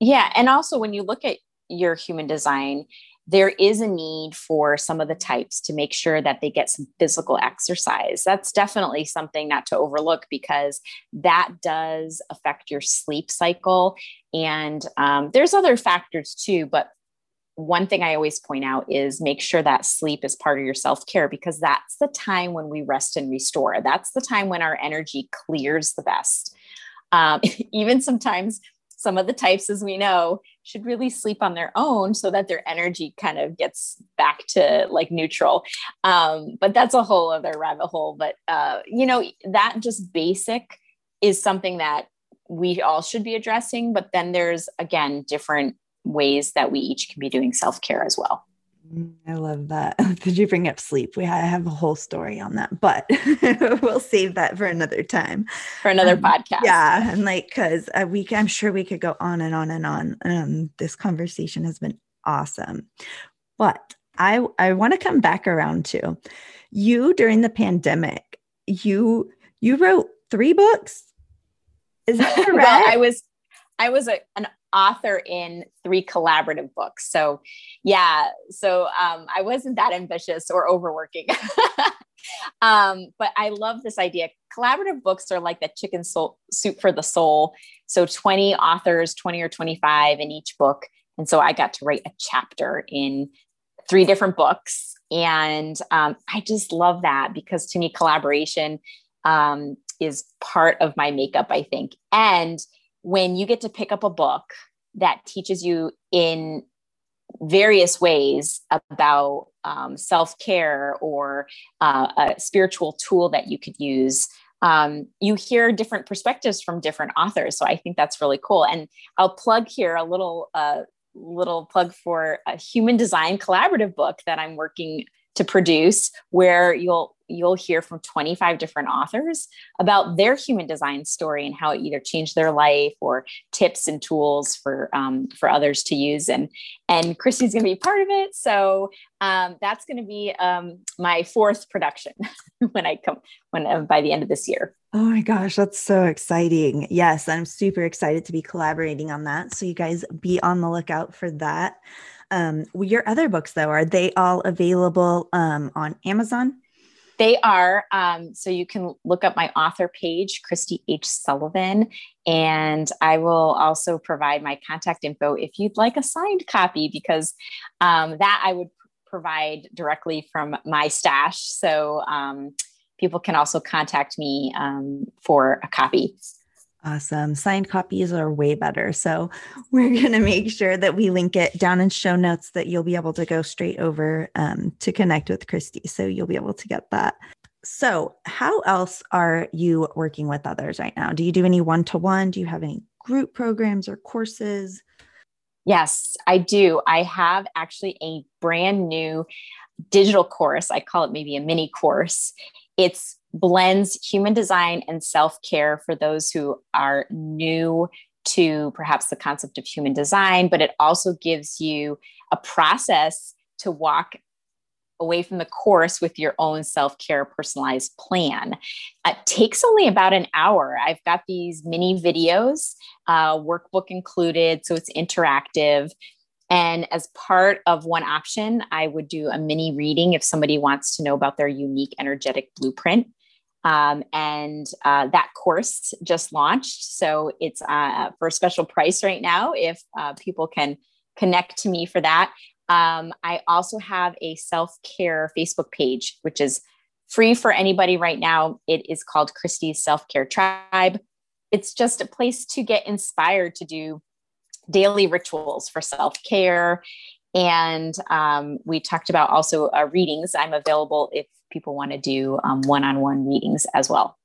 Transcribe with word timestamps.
yeah 0.00 0.30
and 0.34 0.48
also 0.48 0.78
when 0.78 0.92
you 0.92 1.02
look 1.02 1.24
at 1.24 1.38
your 1.68 1.94
human 1.94 2.26
design 2.26 2.86
there 3.28 3.50
is 3.50 3.82
a 3.82 3.86
need 3.86 4.34
for 4.34 4.78
some 4.78 5.02
of 5.02 5.08
the 5.08 5.14
types 5.14 5.60
to 5.60 5.74
make 5.74 5.92
sure 5.92 6.22
that 6.22 6.40
they 6.40 6.50
get 6.50 6.70
some 6.70 6.86
physical 6.98 7.38
exercise. 7.42 8.24
That's 8.24 8.50
definitely 8.50 9.04
something 9.04 9.46
not 9.46 9.66
to 9.66 9.76
overlook 9.76 10.26
because 10.30 10.80
that 11.12 11.50
does 11.62 12.22
affect 12.30 12.70
your 12.70 12.80
sleep 12.80 13.30
cycle. 13.30 13.96
And 14.32 14.82
um, 14.96 15.30
there's 15.34 15.52
other 15.52 15.76
factors 15.76 16.34
too, 16.34 16.64
but 16.64 16.88
one 17.58 17.88
thing 17.88 18.04
I 18.04 18.14
always 18.14 18.38
point 18.38 18.64
out 18.64 18.86
is 18.88 19.20
make 19.20 19.40
sure 19.40 19.62
that 19.62 19.84
sleep 19.84 20.24
is 20.24 20.36
part 20.36 20.60
of 20.60 20.64
your 20.64 20.74
self 20.74 21.04
care 21.06 21.28
because 21.28 21.58
that's 21.58 21.96
the 21.96 22.06
time 22.06 22.52
when 22.52 22.68
we 22.68 22.82
rest 22.82 23.16
and 23.16 23.28
restore. 23.28 23.78
That's 23.82 24.12
the 24.12 24.20
time 24.20 24.48
when 24.48 24.62
our 24.62 24.78
energy 24.80 25.28
clears 25.32 25.94
the 25.94 26.02
best. 26.02 26.54
Um, 27.10 27.40
even 27.72 28.00
sometimes 28.00 28.60
some 28.96 29.18
of 29.18 29.26
the 29.26 29.32
types, 29.32 29.70
as 29.70 29.82
we 29.82 29.96
know, 29.96 30.40
should 30.62 30.84
really 30.84 31.10
sleep 31.10 31.38
on 31.40 31.54
their 31.54 31.72
own 31.74 32.14
so 32.14 32.30
that 32.30 32.46
their 32.46 32.68
energy 32.68 33.12
kind 33.20 33.40
of 33.40 33.56
gets 33.56 34.00
back 34.16 34.46
to 34.48 34.86
like 34.88 35.10
neutral. 35.10 35.64
Um, 36.04 36.58
but 36.60 36.74
that's 36.74 36.94
a 36.94 37.02
whole 37.02 37.32
other 37.32 37.54
rabbit 37.56 37.88
hole. 37.88 38.14
But, 38.16 38.36
uh, 38.46 38.80
you 38.86 39.04
know, 39.04 39.24
that 39.50 39.78
just 39.80 40.12
basic 40.12 40.78
is 41.20 41.42
something 41.42 41.78
that 41.78 42.06
we 42.48 42.80
all 42.80 43.02
should 43.02 43.24
be 43.24 43.34
addressing. 43.34 43.92
But 43.92 44.10
then 44.12 44.30
there's, 44.30 44.68
again, 44.78 45.24
different 45.26 45.74
ways 46.08 46.52
that 46.52 46.72
we 46.72 46.80
each 46.80 47.10
can 47.10 47.20
be 47.20 47.28
doing 47.28 47.52
self 47.52 47.80
care 47.80 48.04
as 48.04 48.16
well. 48.18 48.44
I 49.26 49.34
love 49.34 49.68
that. 49.68 49.96
Did 50.22 50.38
you 50.38 50.46
bring 50.46 50.68
up 50.68 50.80
sleep? 50.80 51.16
We 51.16 51.24
have 51.24 51.66
a 51.66 51.70
whole 51.70 51.96
story 51.96 52.40
on 52.40 52.54
that, 52.54 52.80
but 52.80 53.06
we'll 53.82 54.00
save 54.00 54.34
that 54.34 54.56
for 54.56 54.64
another 54.64 55.02
time. 55.02 55.46
For 55.82 55.90
another 55.90 56.14
um, 56.14 56.22
podcast. 56.22 56.60
Yeah. 56.64 57.12
And 57.12 57.24
like, 57.24 57.50
cause 57.54 57.88
a 57.94 58.06
week, 58.06 58.32
I'm 58.32 58.46
sure 58.46 58.72
we 58.72 58.84
could 58.84 59.00
go 59.00 59.16
on 59.20 59.40
and 59.40 59.54
on 59.54 59.70
and 59.70 59.84
on. 59.84 60.16
Um, 60.24 60.70
this 60.78 60.96
conversation 60.96 61.64
has 61.64 61.78
been 61.78 61.98
awesome. 62.24 62.86
But 63.58 63.94
I, 64.16 64.44
I 64.58 64.72
want 64.72 64.94
to 64.94 64.98
come 64.98 65.20
back 65.20 65.46
around 65.46 65.84
to 65.86 66.16
you 66.70 67.14
during 67.14 67.42
the 67.42 67.50
pandemic. 67.50 68.38
You, 68.66 69.30
you 69.60 69.76
wrote 69.76 70.08
three 70.30 70.54
books. 70.54 71.04
Is 72.06 72.18
that 72.18 72.34
correct? 72.34 72.54
well, 72.54 72.84
I 72.88 72.96
was, 72.96 73.22
I 73.78 73.90
was 73.90 74.08
a, 74.08 74.20
an 74.34 74.46
author 74.72 75.22
in 75.24 75.64
three 75.84 76.04
collaborative 76.04 76.70
books. 76.74 77.10
So, 77.10 77.40
yeah, 77.84 78.28
so 78.50 78.86
um, 79.00 79.26
I 79.34 79.42
wasn't 79.42 79.76
that 79.76 79.92
ambitious 79.92 80.50
or 80.50 80.68
overworking. 80.68 81.26
um, 82.62 83.06
but 83.18 83.30
I 83.36 83.50
love 83.50 83.82
this 83.82 83.98
idea. 83.98 84.28
Collaborative 84.56 85.02
books 85.02 85.30
are 85.30 85.40
like 85.40 85.60
the 85.60 85.70
chicken 85.76 86.04
soul, 86.04 86.38
soup 86.52 86.80
for 86.80 86.92
the 86.92 87.02
soul. 87.02 87.54
So, 87.86 88.06
20 88.06 88.54
authors, 88.56 89.14
20 89.14 89.40
or 89.40 89.48
25 89.48 90.20
in 90.20 90.30
each 90.30 90.56
book. 90.58 90.86
And 91.16 91.28
so 91.28 91.40
I 91.40 91.52
got 91.52 91.72
to 91.74 91.84
write 91.84 92.02
a 92.06 92.12
chapter 92.18 92.84
in 92.88 93.28
three 93.88 94.04
different 94.04 94.36
books. 94.36 94.94
And 95.10 95.76
um, 95.90 96.16
I 96.32 96.40
just 96.40 96.72
love 96.72 97.02
that 97.02 97.32
because 97.34 97.66
to 97.66 97.78
me, 97.78 97.90
collaboration 97.90 98.78
um, 99.24 99.76
is 100.00 100.24
part 100.40 100.76
of 100.80 100.96
my 100.96 101.10
makeup, 101.10 101.46
I 101.50 101.62
think. 101.62 101.96
And 102.12 102.58
when 103.08 103.36
you 103.36 103.46
get 103.46 103.62
to 103.62 103.70
pick 103.70 103.90
up 103.90 104.04
a 104.04 104.10
book 104.10 104.52
that 104.94 105.24
teaches 105.24 105.64
you 105.64 105.90
in 106.12 106.62
various 107.40 107.98
ways 107.98 108.60
about 108.90 109.46
um, 109.64 109.96
self 109.96 110.38
care 110.38 110.94
or 111.00 111.46
uh, 111.80 112.08
a 112.18 112.38
spiritual 112.38 112.92
tool 112.92 113.30
that 113.30 113.46
you 113.46 113.58
could 113.58 113.76
use. 113.78 114.28
Um, 114.60 115.06
you 115.20 115.36
hear 115.36 115.72
different 115.72 116.04
perspectives 116.04 116.60
from 116.60 116.80
different 116.80 117.12
authors, 117.16 117.56
so 117.56 117.64
I 117.64 117.76
think 117.76 117.96
that's 117.96 118.20
really 118.20 118.40
cool. 118.44 118.66
And 118.66 118.88
I'll 119.16 119.34
plug 119.34 119.68
here 119.68 119.96
a 119.96 120.04
little 120.04 120.50
uh, 120.52 120.82
little 121.14 121.64
plug 121.64 121.94
for 121.94 122.40
a 122.46 122.58
human 122.58 122.98
design 122.98 123.38
collaborative 123.38 123.94
book 123.94 124.18
that 124.26 124.38
I'm 124.38 124.54
working 124.56 125.06
to 125.38 125.44
produce, 125.44 126.10
where 126.30 126.74
you'll 126.74 127.16
you'll 127.28 127.54
hear 127.54 127.82
from 127.82 128.00
25 128.00 128.58
different 128.58 128.88
authors 128.88 129.48
about 129.78 130.16
their 130.16 130.34
human 130.34 130.66
design 130.66 131.04
story 131.04 131.46
and 131.46 131.54
how 131.54 131.70
it 131.70 131.80
either 131.80 132.00
changed 132.00 132.34
their 132.34 132.50
life 132.50 132.94
or 133.00 133.24
tips 133.52 133.86
and 133.86 134.02
tools 134.02 134.56
for 134.56 134.88
um, 134.94 135.28
for 135.28 135.48
others 135.48 135.82
to 135.84 135.94
use. 135.94 136.28
And 136.28 136.50
and 136.88 137.18
Kristy's 137.18 137.52
going 137.52 137.64
to 137.64 137.70
be 137.70 137.76
part 137.76 138.00
of 138.00 138.08
it. 138.10 138.34
So 138.34 138.90
um, 139.20 139.56
that's 139.60 139.84
going 139.84 139.98
to 139.98 140.02
be 140.02 140.34
um, 140.38 140.78
my 140.98 141.22
fourth 141.22 141.68
production 141.70 142.12
when 142.72 142.86
i 142.86 142.96
come 142.96 143.18
when 143.50 143.66
uh, 143.66 143.80
by 143.80 144.00
the 144.00 144.12
end 144.12 144.22
of 144.22 144.28
this 144.28 144.48
year. 144.48 144.74
Oh 144.94 145.04
my 145.04 145.20
gosh 145.20 145.56
that's 145.56 145.78
so 145.78 146.04
exciting. 146.04 146.86
Yes 146.90 147.28
i'm 147.28 147.44
super 147.44 147.82
excited 147.82 148.24
to 148.26 148.32
be 148.32 148.42
collaborating 148.42 149.10
on 149.10 149.24
that. 149.24 149.54
So 149.54 149.66
you 149.66 149.74
guys 149.74 150.04
be 150.18 150.40
on 150.40 150.60
the 150.60 150.70
lookout 150.70 151.14
for 151.14 151.30
that 151.32 151.76
um, 152.30 152.64
your 152.74 153.02
other 153.08 153.28
books 153.28 153.52
though 153.52 153.68
are 153.68 153.84
they 153.84 154.12
all 154.14 154.40
available 154.42 155.28
um, 155.32 155.70
on 155.74 155.96
amazon 156.04 156.54
they 157.18 157.36
are. 157.40 157.84
Um, 157.90 158.34
so 158.34 158.48
you 158.48 158.64
can 158.64 158.94
look 159.04 159.24
up 159.24 159.34
my 159.36 159.50
author 159.56 159.88
page, 159.88 160.40
Kristi 160.48 160.78
H. 160.88 161.04
Sullivan, 161.04 161.88
and 162.26 162.88
I 163.00 163.18
will 163.18 163.56
also 163.58 163.98
provide 163.98 164.42
my 164.42 164.58
contact 164.66 165.04
info 165.04 165.34
if 165.34 165.58
you'd 165.58 165.76
like 165.76 165.96
a 165.96 166.02
signed 166.02 166.46
copy, 166.46 166.88
because 166.92 167.34
um, 167.80 168.16
that 168.18 168.42
I 168.44 168.52
would 168.52 168.68
provide 169.06 169.68
directly 169.74 170.28
from 170.30 170.56
my 170.64 170.88
stash. 170.88 171.40
So 171.40 172.02
um, 172.02 172.54
people 173.00 173.18
can 173.18 173.34
also 173.34 173.58
contact 173.58 174.16
me 174.18 174.52
um, 174.56 175.06
for 175.22 175.60
a 175.62 175.68
copy. 175.68 176.16
Awesome. 176.84 177.34
Signed 177.34 177.68
copies 177.68 178.12
are 178.12 178.32
way 178.32 178.54
better. 178.54 178.92
So 178.92 179.30
we're 179.72 179.90
going 179.90 180.12
to 180.12 180.20
make 180.20 180.50
sure 180.50 180.76
that 180.76 180.94
we 180.94 181.10
link 181.10 181.36
it 181.36 181.58
down 181.58 181.80
in 181.80 181.90
show 181.90 182.16
notes 182.16 182.50
that 182.50 182.66
you'll 182.66 182.84
be 182.84 182.96
able 182.96 183.12
to 183.14 183.24
go 183.24 183.42
straight 183.42 183.78
over 183.78 184.30
um, 184.36 184.72
to 184.80 184.92
connect 184.92 185.28
with 185.28 185.46
Kristi. 185.46 185.88
So 185.88 186.06
you'll 186.06 186.26
be 186.26 186.36
able 186.36 186.54
to 186.54 186.68
get 186.68 186.90
that. 186.90 187.14
So, 187.64 188.14
how 188.24 188.60
else 188.60 189.02
are 189.10 189.48
you 189.52 189.88
working 189.94 190.28
with 190.28 190.46
others 190.46 190.78
right 190.78 190.96
now? 190.96 191.12
Do 191.12 191.24
you 191.24 191.32
do 191.32 191.44
any 191.44 191.60
one 191.60 191.84
to 191.84 191.98
one? 191.98 192.30
Do 192.30 192.40
you 192.40 192.46
have 192.46 192.62
any 192.62 192.82
group 193.00 193.34
programs 193.34 193.88
or 193.88 193.96
courses? 193.96 194.80
Yes, 195.64 196.16
I 196.26 196.38
do. 196.38 196.80
I 196.86 197.02
have 197.02 197.46
actually 197.54 197.98
a 198.00 198.24
brand 198.40 198.88
new 198.88 199.26
digital 199.90 200.24
course. 200.24 200.70
I 200.70 200.80
call 200.80 201.04
it 201.04 201.12
maybe 201.12 201.36
a 201.36 201.40
mini 201.40 201.68
course. 201.68 202.32
It's 202.78 203.17
blends 203.32 203.94
human 204.04 204.34
design 204.34 204.82
and 204.88 205.02
self 205.02 205.38
care 205.42 205.82
for 205.84 205.94
those 205.94 206.30
who 206.30 206.60
are 206.74 207.06
new 207.10 207.88
to 208.24 208.72
perhaps 208.72 209.06
the 209.06 209.16
concept 209.16 209.58
of 209.58 209.66
human 209.66 209.92
design, 209.92 210.48
but 210.48 210.60
it 210.60 210.72
also 210.78 211.14
gives 211.20 211.60
you 211.60 211.98
a 212.32 212.36
process 212.36 213.34
to 213.58 213.70
walk 213.70 214.16
away 215.00 215.22
from 215.22 215.38
the 215.38 215.44
course 215.44 216.00
with 216.00 216.18
your 216.18 216.34
own 216.38 216.64
self 216.64 216.98
care 216.98 217.24
personalized 217.24 217.96
plan. 217.98 218.56
It 219.06 219.16
takes 219.26 219.64
only 219.64 219.86
about 219.86 220.12
an 220.12 220.26
hour. 220.34 220.76
I've 220.84 221.02
got 221.04 221.22
these 221.28 221.64
mini 221.64 222.00
videos, 222.00 222.74
uh, 223.06 223.38
workbook 223.38 223.86
included, 223.88 224.66
so 224.66 224.74
it's 224.74 224.92
interactive. 224.92 225.90
And 226.50 226.90
as 226.92 227.08
part 227.08 227.60
of 227.66 227.84
one 227.84 228.04
option, 228.04 228.62
I 228.72 228.86
would 228.86 229.08
do 229.08 229.28
a 229.28 229.38
mini 229.38 229.74
reading 229.76 230.14
if 230.14 230.22
somebody 230.22 230.56
wants 230.56 230.96
to 230.96 231.02
know 231.02 231.14
about 231.14 231.36
their 231.36 231.48
unique 231.48 231.94
energetic 231.98 232.50
blueprint. 232.56 233.06
Um, 233.64 234.04
and 234.12 234.66
uh, 234.84 235.08
that 235.08 235.30
course 235.34 235.92
just 236.02 236.32
launched. 236.32 236.84
So 236.84 237.32
it's 237.40 237.60
uh, 237.62 238.10
for 238.18 238.28
a 238.28 238.32
special 238.32 238.64
price 238.64 239.02
right 239.02 239.20
now 239.20 239.52
if 239.54 239.82
uh, 239.98 240.14
people 240.14 240.46
can 240.46 240.76
connect 241.16 241.58
to 241.58 241.68
me 241.68 241.84
for 241.84 242.00
that. 242.00 242.32
Um, 242.68 243.12
I 243.24 243.40
also 243.48 243.78
have 243.78 244.14
a 244.20 244.36
self 244.36 244.76
care 244.96 245.30
Facebook 245.36 245.70
page, 245.72 246.18
which 246.22 246.40
is 246.40 246.60
free 247.08 247.34
for 247.34 247.50
anybody 247.50 247.96
right 247.96 248.18
now. 248.18 248.60
It 248.66 248.88
is 248.88 249.02
called 249.02 249.32
Kristi's 249.34 249.82
Self 249.82 250.06
Care 250.08 250.26
Tribe. 250.26 251.00
It's 251.50 251.72
just 251.72 252.00
a 252.00 252.06
place 252.06 252.44
to 252.46 252.62
get 252.62 252.86
inspired 252.86 253.54
to 253.56 253.64
do 253.64 254.02
daily 254.70 255.06
rituals 255.06 255.68
for 255.68 255.80
self 255.80 256.22
care. 256.22 256.82
And 257.34 257.94
um, 258.10 258.58
we 258.64 258.80
talked 258.80 259.10
about 259.10 259.30
also 259.30 259.68
uh, 259.68 259.88
readings. 259.92 260.34
I'm 260.34 260.54
available 260.54 261.10
if 261.12 261.26
people 261.50 261.74
want 261.74 261.92
to 261.92 261.98
do 261.98 262.38
one 262.64 262.84
on 262.84 263.00
one 263.00 263.26
readings 263.26 263.66
as 263.74 263.88
well. 263.88 264.16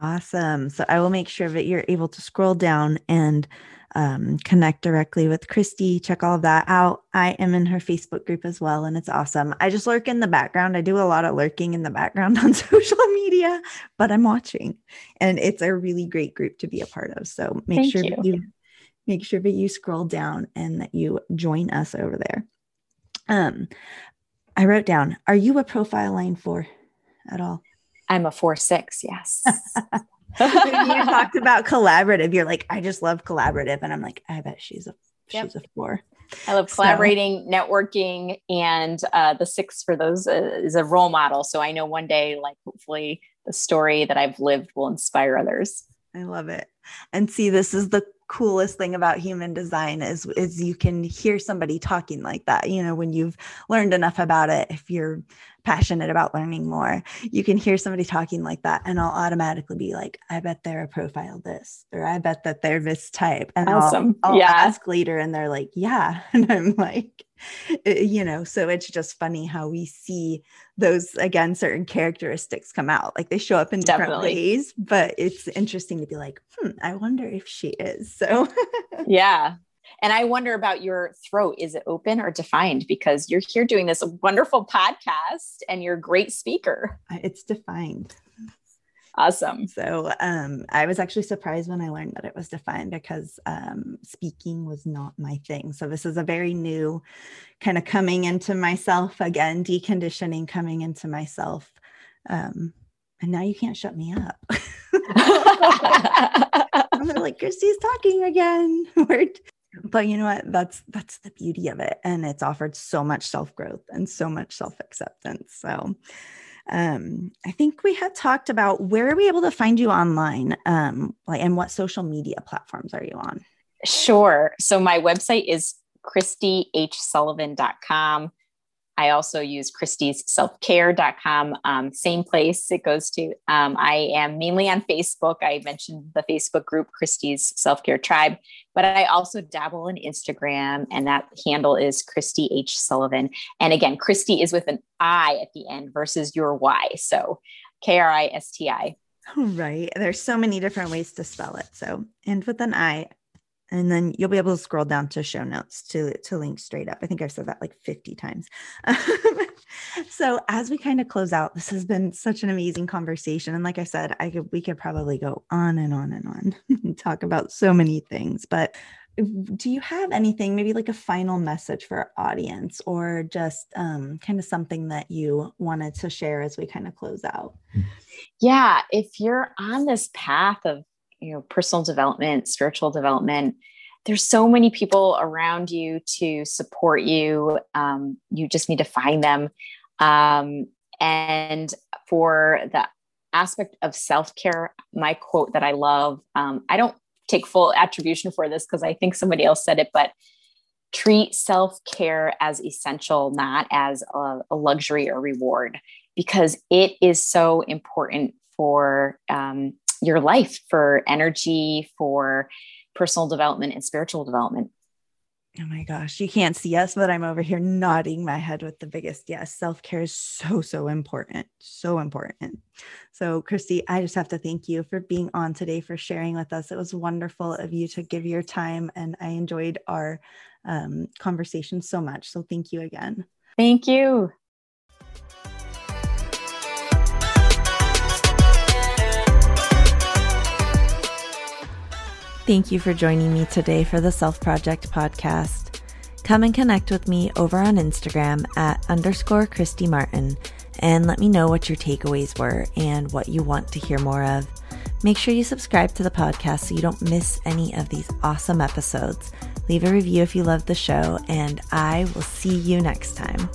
Awesome. 0.00 0.70
So 0.70 0.84
I 0.88 1.00
will 1.00 1.10
make 1.10 1.28
sure 1.28 1.48
that 1.48 1.66
you're 1.66 1.84
able 1.88 2.08
to 2.08 2.20
scroll 2.20 2.54
down 2.54 2.98
and 3.08 3.46
um, 3.94 4.38
connect 4.38 4.82
directly 4.82 5.28
with 5.28 5.46
Kristi, 5.46 6.02
check 6.04 6.22
all 6.22 6.34
of 6.34 6.42
that 6.42 6.64
out. 6.66 7.02
I 7.12 7.30
am 7.32 7.54
in 7.54 7.66
her 7.66 7.78
Facebook 7.78 8.26
group 8.26 8.44
as 8.44 8.60
well, 8.60 8.84
and 8.84 8.96
it's 8.96 9.08
awesome. 9.08 9.54
I 9.60 9.70
just 9.70 9.86
lurk 9.86 10.08
in 10.08 10.20
the 10.20 10.26
background. 10.26 10.76
I 10.76 10.80
do 10.80 10.98
a 10.98 11.06
lot 11.06 11.24
of 11.24 11.36
lurking 11.36 11.74
in 11.74 11.84
the 11.84 11.90
background 11.90 12.38
on 12.42 12.54
social 12.54 12.98
media, 13.14 13.62
but 13.96 14.10
I'm 14.10 14.24
watching, 14.24 14.78
and 15.20 15.38
it's 15.38 15.62
a 15.62 15.72
really 15.72 16.06
great 16.06 16.34
group 16.34 16.58
to 16.58 16.66
be 16.66 16.80
a 16.80 16.86
part 16.86 17.12
of. 17.16 17.28
So 17.28 17.62
make 17.66 17.78
Thank 17.78 17.92
sure 17.92 18.02
you. 18.02 18.10
that 18.10 18.24
you 18.24 18.42
make 19.06 19.24
sure 19.24 19.40
that 19.40 19.50
you 19.50 19.68
scroll 19.68 20.06
down 20.06 20.48
and 20.56 20.80
that 20.80 20.94
you 20.94 21.20
join 21.34 21.70
us 21.70 21.94
over 21.94 22.16
there. 22.16 22.46
Um, 23.28 23.68
I 24.56 24.66
wrote 24.66 24.86
down, 24.86 25.16
are 25.26 25.34
you 25.34 25.58
a 25.58 25.64
profile 25.64 26.12
line 26.12 26.36
four 26.36 26.66
at 27.30 27.40
all? 27.40 27.62
I'm 28.08 28.26
a 28.26 28.30
four 28.30 28.56
six, 28.56 29.02
yes. 29.02 29.42
you 30.40 30.48
talked 31.04 31.36
about 31.36 31.64
collaborative. 31.64 32.34
You're 32.34 32.44
like, 32.44 32.66
I 32.68 32.80
just 32.80 33.02
love 33.02 33.24
collaborative. 33.24 33.78
And 33.82 33.92
I'm 33.92 34.02
like, 34.02 34.22
I 34.28 34.40
bet 34.40 34.60
she's 34.60 34.86
a 34.86 34.94
yep. 35.30 35.46
she's 35.46 35.56
a 35.56 35.62
four. 35.74 36.00
I 36.48 36.54
love 36.54 36.72
collaborating, 36.72 37.44
so. 37.44 37.50
networking, 37.50 38.40
and 38.48 38.98
uh, 39.12 39.34
the 39.34 39.46
six 39.46 39.82
for 39.82 39.94
those 39.94 40.26
uh, 40.26 40.60
is 40.62 40.74
a 40.74 40.82
role 40.82 41.10
model. 41.10 41.44
So 41.44 41.60
I 41.60 41.72
know 41.72 41.84
one 41.86 42.06
day, 42.06 42.38
like 42.40 42.56
hopefully, 42.64 43.20
the 43.46 43.52
story 43.52 44.04
that 44.06 44.16
I've 44.16 44.40
lived 44.40 44.70
will 44.74 44.88
inspire 44.88 45.36
others. 45.36 45.84
I 46.14 46.22
love 46.24 46.48
it. 46.48 46.66
And 47.12 47.30
see, 47.30 47.50
this 47.50 47.74
is 47.74 47.90
the 47.90 48.04
coolest 48.34 48.76
thing 48.76 48.96
about 48.96 49.18
human 49.18 49.54
design 49.54 50.02
is 50.02 50.26
is 50.36 50.60
you 50.60 50.74
can 50.74 51.04
hear 51.04 51.38
somebody 51.38 51.78
talking 51.78 52.20
like 52.20 52.44
that. 52.46 52.68
You 52.68 52.82
know, 52.82 52.96
when 52.96 53.12
you've 53.12 53.36
learned 53.68 53.94
enough 53.94 54.18
about 54.18 54.50
it, 54.50 54.66
if 54.70 54.90
you're 54.90 55.22
passionate 55.62 56.10
about 56.10 56.34
learning 56.34 56.68
more, 56.68 57.04
you 57.22 57.44
can 57.44 57.56
hear 57.56 57.78
somebody 57.78 58.04
talking 58.04 58.42
like 58.42 58.62
that, 58.62 58.82
and 58.86 58.98
I'll 58.98 59.10
automatically 59.10 59.76
be 59.76 59.94
like, 59.94 60.18
I 60.28 60.40
bet 60.40 60.64
they're 60.64 60.82
a 60.82 60.88
profile 60.88 61.40
this, 61.44 61.86
or 61.92 62.04
I 62.04 62.18
bet 62.18 62.42
that 62.42 62.60
they're 62.60 62.80
this 62.80 63.08
type. 63.08 63.52
And 63.54 63.68
awesome. 63.68 64.16
I'll, 64.24 64.32
I'll 64.32 64.38
yeah. 64.38 64.50
ask 64.50 64.84
later, 64.88 65.16
and 65.16 65.32
they're 65.32 65.48
like, 65.48 65.70
Yeah. 65.74 66.20
And 66.32 66.50
I'm 66.50 66.74
like, 66.76 67.24
you 67.86 68.24
know, 68.24 68.44
so 68.44 68.68
it's 68.68 68.88
just 68.88 69.18
funny 69.18 69.46
how 69.46 69.68
we 69.68 69.86
see 69.86 70.42
those 70.76 71.14
again, 71.14 71.54
certain 71.54 71.84
characteristics 71.84 72.72
come 72.72 72.90
out. 72.90 73.14
Like 73.16 73.28
they 73.28 73.38
show 73.38 73.56
up 73.56 73.72
in 73.72 73.80
different 73.80 74.10
Definitely. 74.10 74.34
ways, 74.34 74.74
but 74.76 75.14
it's 75.18 75.48
interesting 75.48 76.00
to 76.00 76.06
be 76.06 76.16
like, 76.16 76.40
hmm, 76.58 76.70
I 76.82 76.94
wonder 76.94 77.26
if 77.26 77.46
she 77.46 77.68
is. 77.68 78.14
So 78.14 78.48
yeah. 79.06 79.56
And 80.02 80.12
I 80.12 80.24
wonder 80.24 80.54
about 80.54 80.82
your 80.82 81.14
throat. 81.24 81.56
Is 81.58 81.74
it 81.74 81.82
open 81.86 82.20
or 82.20 82.30
defined? 82.30 82.86
Because 82.88 83.30
you're 83.30 83.42
here 83.46 83.64
doing 83.64 83.86
this 83.86 84.02
wonderful 84.22 84.66
podcast 84.66 85.58
and 85.68 85.82
you're 85.82 85.94
a 85.94 86.00
great 86.00 86.32
speaker. 86.32 86.98
It's 87.10 87.42
defined. 87.42 88.14
Awesome. 89.16 89.68
So 89.68 90.10
um, 90.18 90.64
I 90.70 90.86
was 90.86 90.98
actually 90.98 91.22
surprised 91.22 91.68
when 91.68 91.80
I 91.80 91.88
learned 91.88 92.14
that 92.16 92.24
it 92.24 92.34
was 92.34 92.48
defined 92.48 92.90
because 92.90 93.38
um, 93.46 93.98
speaking 94.02 94.64
was 94.64 94.86
not 94.86 95.12
my 95.18 95.40
thing. 95.46 95.72
So 95.72 95.88
this 95.88 96.04
is 96.04 96.16
a 96.16 96.24
very 96.24 96.52
new 96.52 97.00
kind 97.60 97.78
of 97.78 97.84
coming 97.84 98.24
into 98.24 98.54
myself 98.56 99.20
again, 99.20 99.62
deconditioning, 99.62 100.48
coming 100.48 100.80
into 100.80 101.06
myself. 101.06 101.72
Um, 102.28 102.72
and 103.22 103.30
now 103.30 103.42
you 103.42 103.54
can't 103.54 103.76
shut 103.76 103.96
me 103.96 104.14
up. 104.14 104.36
they're 107.04 107.14
like, 107.16 107.38
Kristi's 107.38 107.78
talking 107.78 108.24
again. 108.24 108.86
but 109.84 110.06
you 110.06 110.16
know 110.16 110.24
what 110.24 110.44
that's 110.52 110.82
that's 110.88 111.18
the 111.18 111.30
beauty 111.32 111.68
of 111.68 111.80
it 111.80 111.98
and 112.04 112.24
it's 112.24 112.42
offered 112.42 112.76
so 112.76 113.02
much 113.02 113.26
self-growth 113.26 113.82
and 113.88 114.08
so 114.08 114.28
much 114.28 114.54
self-acceptance 114.54 115.52
so 115.52 115.94
um, 116.70 117.30
i 117.46 117.50
think 117.50 117.82
we 117.84 117.94
had 117.94 118.14
talked 118.14 118.50
about 118.50 118.80
where 118.80 119.08
are 119.08 119.16
we 119.16 119.28
able 119.28 119.42
to 119.42 119.50
find 119.50 119.78
you 119.78 119.90
online 119.90 120.56
um, 120.66 121.14
like 121.26 121.40
and 121.40 121.56
what 121.56 121.70
social 121.70 122.02
media 122.02 122.36
platforms 122.46 122.94
are 122.94 123.04
you 123.04 123.16
on? 123.16 123.44
Sure. 123.84 124.54
So 124.58 124.80
my 124.80 124.98
website 124.98 125.44
is 125.46 125.74
kristihsullivan.com 126.04 128.32
I 128.96 129.10
also 129.10 129.40
use 129.40 129.72
Kristi's 129.72 130.22
selfcare.com, 130.24 131.56
um, 131.64 131.92
same 131.92 132.22
place 132.22 132.70
it 132.70 132.84
goes 132.84 133.10
to. 133.10 133.34
Um, 133.48 133.76
I 133.78 134.10
am 134.14 134.38
mainly 134.38 134.68
on 134.68 134.82
Facebook. 134.82 135.36
I 135.42 135.60
mentioned 135.64 136.12
the 136.14 136.24
Facebook 136.28 136.64
group, 136.64 136.88
Kristi's 137.00 137.52
Self 137.60 137.82
Care 137.82 137.98
Tribe, 137.98 138.36
but 138.74 138.84
I 138.84 139.04
also 139.04 139.40
dabble 139.40 139.88
in 139.88 139.96
Instagram, 139.96 140.86
and 140.90 141.06
that 141.06 141.28
handle 141.46 141.76
is 141.76 142.02
Kristi 142.02 142.48
H. 142.52 142.78
Sullivan. 142.78 143.30
And 143.60 143.72
again, 143.72 143.96
Kristi 143.96 144.42
is 144.42 144.52
with 144.52 144.68
an 144.68 144.78
I 145.00 145.38
at 145.42 145.52
the 145.54 145.68
end 145.68 145.92
versus 145.92 146.36
your 146.36 146.54
Y. 146.54 146.90
So 146.96 147.40
K 147.82 147.98
R 147.98 148.10
I 148.10 148.26
S 148.26 148.50
T 148.50 148.68
I. 148.68 148.96
Right. 149.36 149.90
There's 149.96 150.20
so 150.20 150.36
many 150.36 150.60
different 150.60 150.90
ways 150.90 151.12
to 151.12 151.24
spell 151.24 151.56
it. 151.56 151.66
So, 151.72 152.04
and 152.26 152.44
with 152.44 152.60
an 152.60 152.74
I, 152.74 153.08
and 153.74 153.90
then 153.90 154.14
you'll 154.16 154.28
be 154.28 154.38
able 154.38 154.56
to 154.56 154.62
scroll 154.62 154.84
down 154.84 155.08
to 155.08 155.22
show 155.24 155.42
notes 155.42 155.82
to 155.82 156.16
to 156.18 156.38
link 156.38 156.60
straight 156.60 156.88
up. 156.88 156.98
I 157.02 157.06
think 157.06 157.20
I've 157.20 157.32
said 157.32 157.46
that 157.46 157.60
like 157.60 157.74
50 157.82 158.14
times. 158.14 158.46
so 160.08 160.38
as 160.48 160.70
we 160.70 160.78
kind 160.78 161.00
of 161.00 161.08
close 161.08 161.32
out, 161.32 161.56
this 161.56 161.70
has 161.70 161.84
been 161.84 162.12
such 162.12 162.44
an 162.44 162.50
amazing 162.50 162.86
conversation. 162.86 163.52
And 163.52 163.64
like 163.64 163.78
I 163.78 163.84
said, 163.84 164.14
I 164.20 164.30
could 164.30 164.50
we 164.52 164.60
could 164.60 164.78
probably 164.78 165.18
go 165.18 165.42
on 165.50 165.78
and 165.78 165.92
on 165.92 166.12
and 166.12 166.26
on 166.28 166.54
and 166.84 166.96
talk 166.96 167.24
about 167.24 167.50
so 167.50 167.74
many 167.74 167.98
things. 167.98 168.46
But 168.46 168.76
do 169.56 169.70
you 169.70 169.80
have 169.80 170.10
anything, 170.12 170.56
maybe 170.56 170.72
like 170.72 170.88
a 170.88 170.94
final 170.94 171.38
message 171.38 171.84
for 171.84 171.96
our 171.98 172.10
audience, 172.16 172.80
or 172.86 173.22
just 173.22 173.72
um, 173.76 174.18
kind 174.18 174.40
of 174.40 174.44
something 174.44 174.88
that 174.88 175.08
you 175.08 175.52
wanted 175.58 175.94
to 175.94 176.10
share 176.10 176.42
as 176.42 176.56
we 176.56 176.66
kind 176.66 176.88
of 176.88 176.96
close 176.96 177.24
out? 177.24 177.54
Yeah, 178.40 178.82
if 178.90 179.20
you're 179.20 179.52
on 179.58 179.84
this 179.84 180.10
path 180.14 180.58
of 180.64 180.84
you 181.24 181.32
know 181.32 181.40
personal 181.42 181.82
development 181.82 182.46
spiritual 182.48 182.90
development. 182.90 183.56
There's 184.04 184.22
so 184.22 184.46
many 184.46 184.68
people 184.68 185.16
around 185.18 185.70
you 185.70 186.00
to 186.18 186.44
support 186.44 187.02
you. 187.02 187.58
Um, 187.74 188.18
you 188.30 188.46
just 188.48 188.68
need 188.68 188.78
to 188.78 188.84
find 188.84 189.24
them. 189.24 189.48
Um, 189.98 190.66
and 191.00 191.72
for 192.06 192.60
the 192.72 192.86
aspect 193.32 193.76
of 193.82 193.94
self-care 193.94 194.72
my 194.94 195.12
quote 195.12 195.52
that 195.54 195.64
i 195.64 195.72
love 195.72 196.20
um, 196.36 196.64
i 196.68 196.76
don't 196.76 196.94
take 197.28 197.46
full 197.46 197.74
attribution 197.74 198.30
for 198.30 198.48
this 198.48 198.64
because 198.64 198.82
i 198.84 198.94
think 198.94 199.14
somebody 199.14 199.44
else 199.44 199.64
said 199.64 199.80
it 199.80 199.88
but 199.92 200.12
treat 200.92 201.34
self-care 201.34 202.34
as 202.40 202.64
essential 202.64 203.32
not 203.32 203.66
as 203.72 204.04
a, 204.14 204.38
a 204.52 204.56
luxury 204.56 205.10
or 205.10 205.20
reward 205.20 205.80
because 206.14 206.56
it 206.70 206.92
is 207.02 207.24
so 207.24 207.62
important 207.62 208.34
for 208.56 209.18
um, 209.28 209.74
your 210.06 210.20
life 210.20 210.60
for 210.68 211.02
energy, 211.06 211.90
for 211.98 212.48
personal 212.94 213.28
development 213.28 213.74
and 213.74 213.84
spiritual 213.84 214.24
development. 214.24 214.70
Oh 215.60 215.66
my 215.66 215.84
gosh, 215.84 216.18
you 216.18 216.28
can't 216.28 216.56
see 216.56 216.74
us, 216.74 216.96
but 216.96 217.10
I'm 217.10 217.22
over 217.22 217.40
here 217.40 217.60
nodding 217.60 218.24
my 218.24 218.38
head 218.38 218.64
with 218.64 218.80
the 218.80 218.88
biggest 218.88 219.28
yes. 219.28 219.54
Self 219.54 219.82
care 219.82 220.00
is 220.00 220.12
so, 220.12 220.60
so 220.60 220.88
important. 220.88 221.46
So 221.60 222.00
important. 222.00 222.58
So, 223.12 223.40
Kristi, 223.40 223.82
I 223.88 224.00
just 224.00 224.16
have 224.16 224.28
to 224.28 224.38
thank 224.38 224.68
you 224.68 224.82
for 224.82 224.98
being 224.98 225.30
on 225.32 225.54
today, 225.54 225.80
for 225.80 225.96
sharing 225.96 226.34
with 226.34 226.52
us. 226.52 226.72
It 226.72 226.76
was 226.76 226.92
wonderful 226.92 227.54
of 227.54 227.72
you 227.72 227.86
to 227.88 228.02
give 228.02 228.26
your 228.26 228.42
time, 228.42 228.90
and 228.96 229.14
I 229.20 229.28
enjoyed 229.28 229.78
our 229.86 230.20
um, 230.64 231.06
conversation 231.20 231.82
so 231.82 232.00
much. 232.00 232.30
So, 232.30 232.42
thank 232.42 232.72
you 232.72 232.80
again. 232.80 233.24
Thank 233.56 233.86
you. 233.86 234.32
Thank 242.46 242.70
you 242.70 242.78
for 242.78 242.92
joining 242.92 243.32
me 243.32 243.46
today 243.46 243.84
for 243.84 244.02
the 244.02 244.12
Self 244.12 244.38
Project 244.38 244.90
podcast. 244.90 245.80
Come 246.24 246.42
and 246.42 246.52
connect 246.52 246.90
with 246.90 247.08
me 247.08 247.32
over 247.36 247.56
on 247.56 247.76
Instagram 247.76 248.44
at 248.54 248.84
underscore 248.90 249.46
Kristy 249.46 249.88
Martin 249.88 250.36
and 250.80 251.06
let 251.06 251.18
me 251.18 251.30
know 251.30 251.48
what 251.48 251.70
your 251.70 251.76
takeaways 251.76 252.38
were 252.38 252.66
and 252.76 253.10
what 253.12 253.30
you 253.30 253.42
want 253.42 253.68
to 253.68 253.78
hear 253.78 253.98
more 253.98 254.22
of. 254.22 254.46
Make 255.02 255.16
sure 255.16 255.32
you 255.32 255.42
subscribe 255.42 255.94
to 255.94 256.02
the 256.02 256.10
podcast 256.10 256.60
so 256.60 256.74
you 256.74 256.82
don't 256.82 257.00
miss 257.08 257.40
any 257.46 257.74
of 257.76 257.88
these 257.88 258.10
awesome 258.22 258.60
episodes. 258.60 259.32
Leave 259.70 259.84
a 259.84 259.90
review 259.90 260.22
if 260.22 260.36
you 260.36 260.42
love 260.42 260.66
the 260.66 260.74
show, 260.74 261.18
and 261.28 261.62
I 261.72 262.06
will 262.14 262.20
see 262.20 262.54
you 262.54 262.82
next 262.82 263.16
time. 263.16 263.48